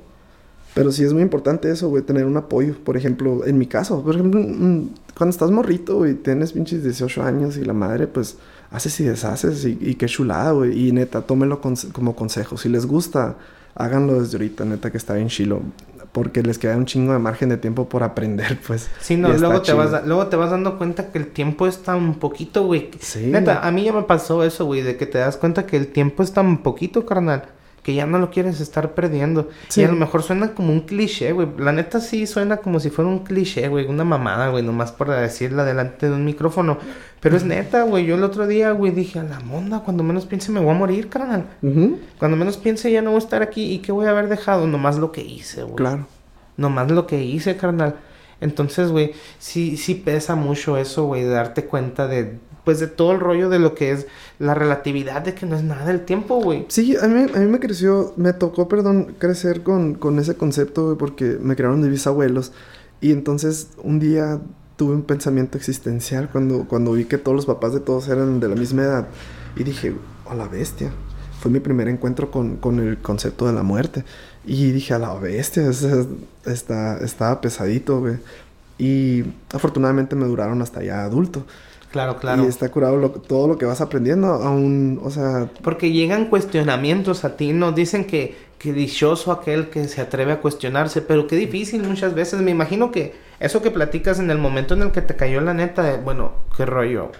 [0.77, 2.75] pero sí es muy importante eso, güey, tener un apoyo.
[2.83, 7.23] Por ejemplo, en mi caso, por ejemplo, mm, cuando estás morrito, güey, tienes pinches 18
[7.23, 8.37] años y la madre, pues,
[8.71, 10.87] haces y deshaces y, y qué chulada, güey.
[10.87, 12.57] Y neta, tómenlo conse- como consejo.
[12.57, 13.35] Si les gusta,
[13.75, 15.61] háganlo desde ahorita, neta, que está bien chilo.
[16.11, 18.89] Porque les queda un chingo de margen de tiempo por aprender, pues.
[19.01, 21.67] Sí, no, y luego te, vas, da- luego te vas dando cuenta que el tiempo
[21.67, 22.89] es tan poquito, güey.
[22.99, 23.27] Sí.
[23.27, 25.87] Neta, a mí ya me pasó eso, güey, de que te das cuenta que el
[25.87, 27.43] tiempo es tan poquito, carnal,
[27.87, 29.47] que ya no lo quieres estar perdiendo.
[29.69, 29.79] Sí.
[29.79, 31.47] Y a lo mejor suena como un cliché, güey.
[31.57, 35.09] La neta sí suena como si fuera un cliché, güey, una mamada, güey, nomás por
[35.09, 36.79] decirla delante de un micrófono.
[37.21, 38.05] Pero es neta, güey.
[38.05, 40.73] Yo el otro día, güey, dije, a la monda, cuando menos piense me voy a
[40.73, 41.45] morir, carnal.
[42.19, 43.71] Cuando menos piense ya no voy a estar aquí.
[43.71, 44.67] ¿Y qué voy a haber dejado?
[44.67, 45.75] Nomás lo que hice, güey.
[45.77, 46.07] Claro.
[46.57, 47.95] Nomás lo que hice, carnal.
[48.41, 53.21] Entonces, güey, sí, sí pesa mucho eso, güey, darte cuenta de, pues, de todo el
[53.21, 54.07] rollo de lo que es
[54.39, 56.65] la relatividad de que no es nada el tiempo, güey.
[56.69, 60.85] Sí, a mí, a mí me creció, me tocó, perdón, crecer con, con ese concepto,
[60.85, 62.51] güey, porque me crearon mis bisabuelos.
[63.01, 64.39] Y entonces un día
[64.75, 68.47] tuve un pensamiento existencial cuando, cuando vi que todos los papás de todos eran de
[68.47, 69.07] la misma edad.
[69.55, 69.93] Y dije,
[70.29, 70.91] a la bestia.
[71.39, 74.03] Fue mi primer encuentro con, con el concepto de la muerte.
[74.45, 76.07] Y dije, a la bestia, es- es-
[76.45, 78.17] está, estaba pesadito, güey.
[78.77, 81.43] Y afortunadamente me duraron hasta ya adulto.
[81.97, 82.43] Claro, claro.
[82.43, 87.25] Y está curado lo- todo lo que vas aprendiendo, aún, o sea, Porque llegan cuestionamientos
[87.25, 87.71] a ti, ¿no?
[87.71, 92.39] Dicen que, que dichoso aquel que se atreve a cuestionarse, pero qué difícil muchas veces.
[92.41, 95.53] Me imagino que eso que platicas en el momento en el que te cayó la
[95.55, 97.11] neta, de, bueno, qué rollo.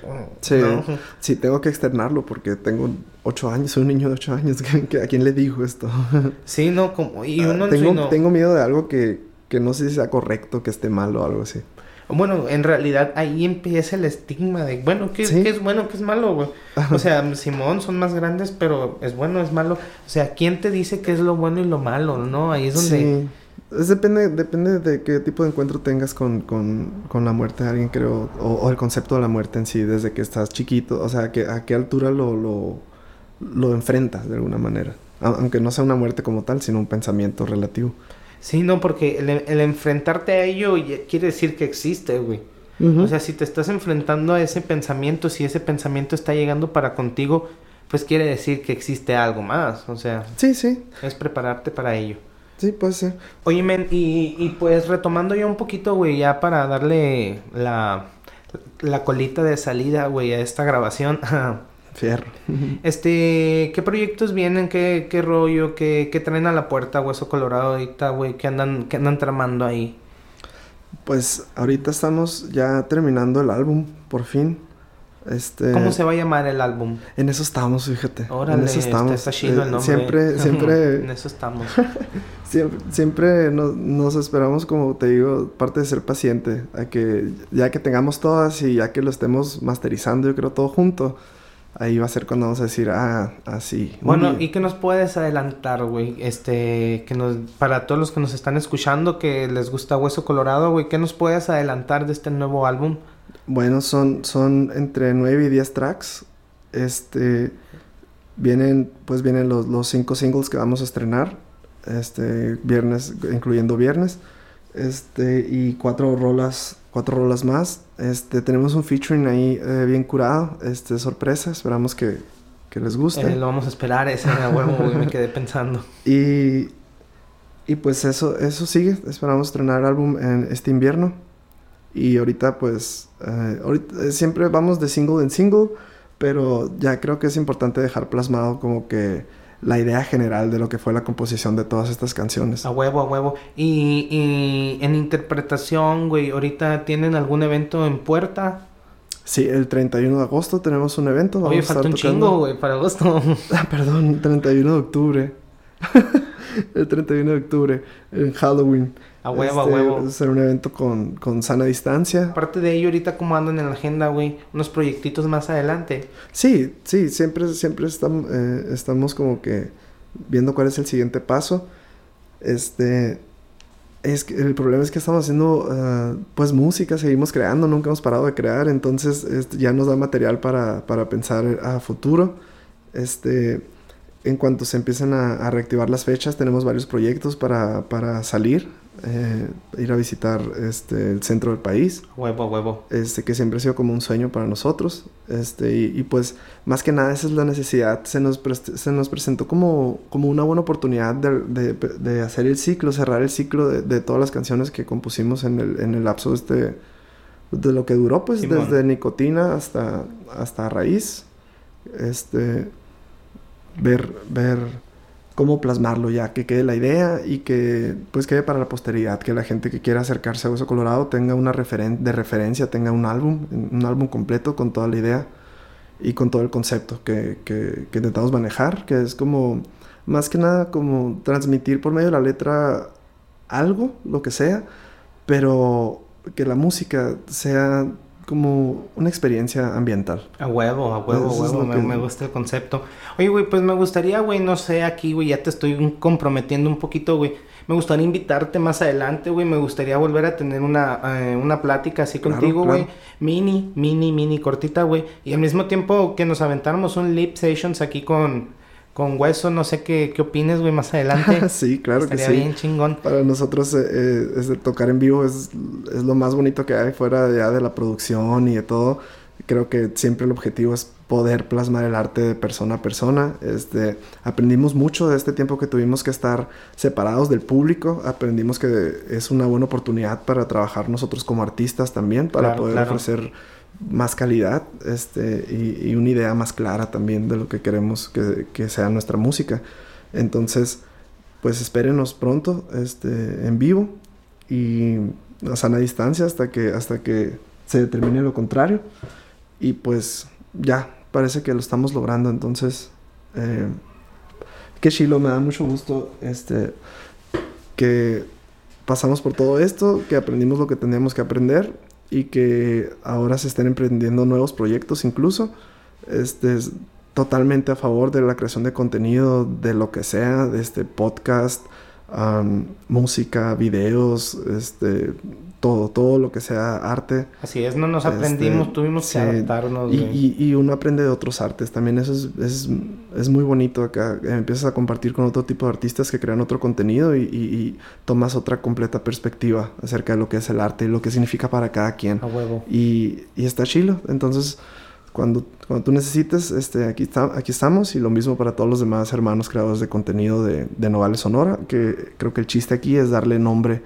[0.42, 0.84] Sí, ¿no?
[1.20, 2.90] sí, tengo que externarlo porque tengo
[3.24, 4.62] ocho años, soy un niño de ocho años.
[4.90, 5.90] ¿que- ¿A quién le digo esto?
[6.46, 9.22] Sí, no, como, y uno Ah, en sí tengo, no- tengo miedo de algo que,
[9.50, 11.62] que no sé si sea correcto, que esté mal o algo así.
[12.10, 15.44] Bueno, en realidad ahí empieza el estigma de, bueno, ¿qué, Sí.
[15.44, 16.50] qué es bueno, qué es malo, güey?
[16.92, 19.74] O sea, Simón son más grandes, pero es bueno, es malo.
[19.76, 22.52] O sea, ¿quién te dice qué es lo bueno y lo malo, no?
[22.52, 23.22] Ahí es donde...
[23.24, 23.30] Sí.
[23.78, 27.70] Es depende, depende de qué tipo de encuentro tengas con, con, con la muerte de
[27.72, 31.04] alguien, creo, o, o el concepto de la muerte en sí, desde que estás chiquito,
[31.04, 32.78] o sea, que, a qué altura lo, lo,
[33.42, 34.96] lo enfrentas de alguna manera.
[35.20, 37.92] Aunque no sea una muerte como tal, sino un pensamiento relativo.
[38.48, 40.76] Sí, no, porque el, el enfrentarte a ello
[41.10, 42.40] quiere decir que existe, güey.
[42.96, 46.96] O sea, si te estás enfrentando a ese pensamiento, si ese pensamiento está llegando para
[46.96, 47.50] contigo,
[47.90, 49.90] pues quiere decir que existe algo más.
[49.90, 52.16] O sea, sí, sí, es prepararte para ello.
[52.58, 53.18] sí, puede ser.
[53.44, 58.08] Oye, men, y, y pues retomando ya un poquito, güey, ya para darle la,
[58.80, 61.20] la colita de salida, güey, a esta grabación.
[61.98, 62.28] Fierro.
[62.84, 64.70] este, ¿qué proyectos vienen?
[64.70, 65.74] ¿Qué, qué rollo?
[65.74, 68.38] ¿Qué, qué traen a la puerta, Hueso Colorado ahorita, güey?
[68.38, 69.98] ¿Qué andan, qué andan tramando ahí?
[71.06, 74.60] Pues ahorita estamos ya terminando el álbum, por fin.
[75.28, 77.00] Este, ¿Cómo se va a llamar el álbum?
[77.18, 78.28] En eso estamos, fíjate.
[78.30, 79.12] Órale, en eso estamos.
[79.12, 79.82] está chido el Eh, nombre.
[79.86, 81.66] Siempre, siempre, en eso estamos.
[82.48, 87.72] siempre, siempre nos, nos esperamos, como te digo, parte de ser paciente, a que ya
[87.72, 91.18] que tengamos todas y ya que lo estemos masterizando, yo creo, todo junto,
[91.80, 93.98] ahí va a ser cuando vamos a decir, ah, así.
[94.02, 94.36] un Bueno.
[94.40, 96.16] ¿y qué nos puedes adelantar, güey?
[96.20, 100.72] Este, que nos, para todos los que nos están escuchando, que les gusta Hueso Colorado,
[100.72, 102.98] güey, ¿qué nos puedes adelantar de este nuevo álbum?
[103.46, 106.26] Bueno, son, son entre 9 y 10 tracks.
[106.74, 107.52] Este,
[108.36, 111.38] vienen, pues vienen los, los cinco singles que vamos a estrenar.
[111.86, 114.20] Este, viernes, incluyendo viernes.
[114.74, 117.82] Este, y cuatro rolas, cuatro rolas más.
[117.98, 120.58] Este, tenemos un featuring ahí eh, bien curado.
[120.64, 122.18] Este, sorpresa, esperamos que,
[122.70, 123.22] que les guste.
[123.22, 125.84] Eh, lo vamos a esperar, ese a huevo, me quedé pensando.
[126.06, 126.70] Y,
[127.66, 128.98] y pues eso, eso sigue.
[129.08, 131.14] Esperamos estrenar álbum en este invierno.
[131.94, 135.70] Y ahorita pues, eh, ahorita, eh, siempre vamos de single en single,
[136.20, 139.26] pero ya creo que es importante dejar plasmado como que
[139.62, 142.66] la idea general de lo que fue la composición de todas estas canciones.
[142.66, 143.36] A huevo, a huevo.
[143.56, 148.68] Y, y en interpretación, güey, ¿ahorita tienen algún evento en puerta?
[149.24, 151.40] Sí, el 31 de agosto tenemos un evento.
[151.40, 153.22] Oye, vamos estar falta un tocando- chingo, güey, para agosto.
[153.54, 155.34] Ah, perdón, 31 de octubre.
[156.76, 158.94] el 31 de octubre, en Halloween.
[159.28, 160.10] A huevo, a Este, huevo.
[160.10, 162.30] Ser un evento con, con sana distancia.
[162.30, 166.08] Aparte de ello, ahorita cómo andan en la agenda, güey, unos proyectitos más adelante.
[166.32, 169.70] Sí, sí, siempre, siempre estamos, eh, estamos como que
[170.30, 171.68] viendo cuál es el siguiente paso.
[172.40, 173.20] Este,
[174.04, 178.02] es que el problema es que estamos haciendo, ah, pues, música, seguimos creando, nunca hemos
[178.02, 182.36] parado de crear, entonces este, ya nos da material para, para pensar a futuro.
[182.94, 183.60] Este,
[184.24, 188.70] en cuanto se empiecen a, a reactivar las fechas, tenemos varios proyectos para, para salir,
[189.04, 192.86] eh, ir a visitar este, el centro del país huevo, huevo.
[192.90, 195.06] este, que siempre ha sido como un sueño para nosotros.
[195.28, 196.36] Este, y, y, pues,
[196.66, 198.04] más que nada, esa es la necesidad.
[198.06, 198.42] Se nos,
[198.76, 203.22] se nos presentó como, como una buena oportunidad de, de- de hacer el ciclo, cerrar
[203.22, 206.76] el ciclo de, de todas las canciones que compusimos en el, en el lapso este,
[207.52, 208.60] de lo que duró, pues, Simón.
[208.70, 211.24] desde Nicotina hasta, hasta Raíz.
[212.00, 212.68] Este,
[213.82, 214.58] ver, ver
[215.38, 219.36] cómo plasmarlo ya, que quede la idea y que pues quede para la posteridad, que
[219.36, 223.06] la gente que quiera acercarse a Hueso Colorado tenga una referen de referencia, tenga un
[223.06, 225.28] álbum, un álbum completo con toda la idea
[226.00, 229.62] y con todo el concepto que, que, que intentamos manejar, que es como,
[230.08, 232.90] más que nada como transmitir por medio de la letra
[233.48, 234.64] algo, lo que sea,
[235.28, 236.02] pero
[236.34, 237.86] que la música sea
[238.28, 240.28] como una experiencia ambiental.
[240.38, 242.84] A huevo, a huevo, a huevo, me, que- me gusta el concepto.
[243.18, 246.78] Oye, güey, pues me gustaría, güey, no sé, aquí, güey, ya te estoy comprometiendo un
[246.78, 247.36] poquito, güey.
[247.68, 249.46] Me gustaría invitarte más adelante, güey.
[249.46, 252.80] Me gustaría volver a tener una, eh, una plática así Claro, contigo, claro.
[252.80, 252.88] güey.
[253.20, 255.06] Mini, mini, mini, cortita, güey.
[255.26, 258.50] Y al mismo tiempo que nos aventáramos un lip sessions aquí con,
[258.98, 259.52] con Hueso.
[259.52, 261.50] No sé qué, qué opines, güey, más adelante.
[261.50, 262.40] sí, claro Estaría que sí.
[262.40, 262.96] bien chingón.
[263.04, 265.52] Para nosotros eh, eh, es de tocar en vivo es,
[265.94, 268.98] es lo más bonito que hay fuera ya de la producción y de todo.
[269.46, 273.36] Creo que siempre el objetivo es poder plasmar el arte de persona a persona.
[273.42, 278.02] Este, aprendimos mucho de este tiempo que tuvimos que estar separados del público.
[278.04, 282.74] Aprendimos que es una buena oportunidad para trabajar nosotros como artistas también, para Claro, poder
[282.74, 282.90] claro.
[282.96, 283.32] ofrecer
[283.80, 285.46] más calidad este,
[285.84, 289.62] y, una idea más clara también de lo que queremos que, que sea nuestra música.
[290.14, 290.80] Entonces,
[291.42, 293.90] pues espérenos pronto este, en vivo
[294.50, 294.98] y
[295.50, 298.82] a sana distancia hasta que, hasta que se determine lo contrario.
[299.60, 302.30] Y pues ya, parece que lo estamos logrando.
[302.30, 302.90] Entonces,
[303.36, 303.68] eh,
[304.82, 306.74] qué chilo, me da mucho gusto este,
[307.76, 308.26] que
[308.86, 313.48] pasamos por todo esto, que aprendimos lo que teníamos que aprender y que ahora se
[313.48, 315.52] estén emprendiendo nuevos proyectos incluso.
[316.08, 316.72] Este es
[317.14, 321.66] totalmente a favor de la creación de contenido, de lo que sea, de este podcast,
[322.88, 325.14] música, videos, este,
[325.68, 327.28] todo, todo lo que sea arte.
[327.42, 331.04] Así es, no nos Este, aprendimos, tuvimos sí, que adaptarnos, Y, y- y uno aprende
[331.04, 331.72] de otros artes.
[331.72, 332.70] También eso es, es,
[333.16, 334.20] es muy bonito acá.
[334.24, 338.36] Empiezas a compartir con otro tipo de artistas que crean otro contenido y, y- tomas
[338.36, 341.72] otra completa perspectiva acerca de lo que es el arte y lo que significa para
[341.72, 342.20] cada quien.
[342.22, 342.64] A huevo.
[342.70, 344.00] Y, y está chilo.
[344.08, 344.58] Entonces,
[345.14, 347.96] cuando, cuando tú necesites, este, aquí, está, aquí estamos.
[347.96, 351.60] Y lo mismo para todos los demás hermanos creadores de contenido de, de Novales Sonora.
[351.68, 353.82] Que creo que el chiste aquí es darle nombre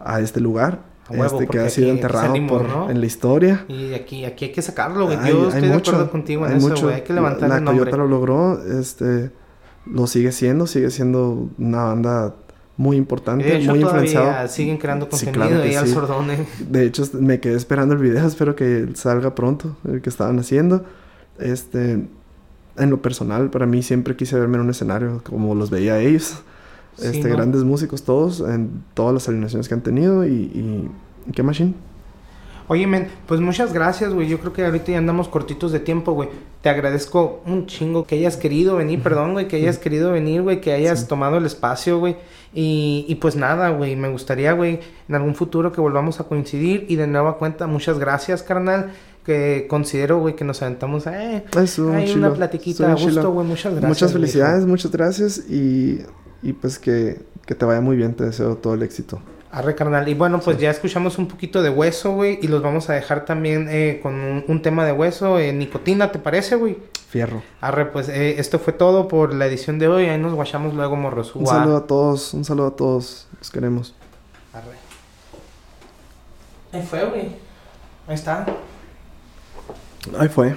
[0.00, 0.80] a este lugar.
[1.08, 2.90] A huevo, este, que ha sido aquí enterrado por, ¿no?
[2.90, 3.64] en la historia.
[3.68, 5.18] Y aquí, aquí hay que sacarlo, güey.
[5.18, 6.82] Yo hay estoy de mucho, acuerdo contigo en hay eso, mucho.
[6.84, 6.94] güey.
[6.96, 7.90] Hay que levantar la, el la nombre.
[7.90, 9.30] Coyota lo logró, este,
[9.86, 12.34] lo sigue siendo, sigue siendo una banda
[12.76, 14.48] muy importante, De hecho, muy influenciado.
[14.48, 15.92] siguen creando Sí, contenido claro que ahí al sí.
[15.92, 16.46] sordone.
[16.68, 20.84] De hecho, me quedé esperando el video, espero que salga pronto, el que estaban haciendo.
[21.38, 21.92] Este,
[22.78, 26.42] en lo personal, para mí siempre quise verme en un escenario como los veía ellos.
[26.96, 27.36] Sí, Este, ¿no?
[27.36, 30.90] grandes músicos todos, en todas las alineaciones que han tenido y, y
[31.32, 31.74] ¿qué machine?
[32.68, 34.28] Oye, men, pues muchas gracias, güey.
[34.28, 36.28] Yo creo que ahorita ya andamos cortitos de tiempo, güey.
[36.62, 40.60] Te agradezco un chingo que hayas querido venir, perdón, güey, que hayas querido venir, güey,
[40.60, 41.06] que hayas Sí.
[41.06, 42.16] tomado el espacio, güey.
[42.54, 44.78] Y, y pues nada, güey, me gustaría, güey,
[45.08, 46.86] en algún futuro que volvamos a coincidir.
[46.88, 48.92] Y de nueva cuenta, muchas gracias, carnal.
[49.26, 52.26] Que considero, güey, que nos aventamos eh, Eso, hay chilo.
[52.28, 53.46] una platiquita a gusto, güey.
[53.46, 53.88] Muchas gracias.
[53.88, 56.00] Muchas felicidades, muchas gracias y,
[56.42, 59.20] y pues que, que te vaya muy bien, te deseo todo el éxito.
[59.52, 60.08] Arre, carnal.
[60.08, 62.38] Y bueno, pues ya escuchamos un poquito de hueso, güey.
[62.40, 66.10] Y los vamos a dejar también eh, con un, un tema de hueso, eh, nicotina,
[66.10, 66.78] ¿te parece, güey?
[67.10, 67.42] Fierro.
[67.60, 70.06] Arre, pues eh, esto fue todo por la edición de hoy.
[70.06, 71.36] Ahí nos guachamos luego, morros.
[71.36, 73.94] Un saludo a todos, un saludo a todos, los queremos.
[74.54, 74.78] Arre.
[76.72, 77.36] Ahí fue, güey.
[78.08, 78.46] Ahí está.
[80.18, 80.56] Ahí fue.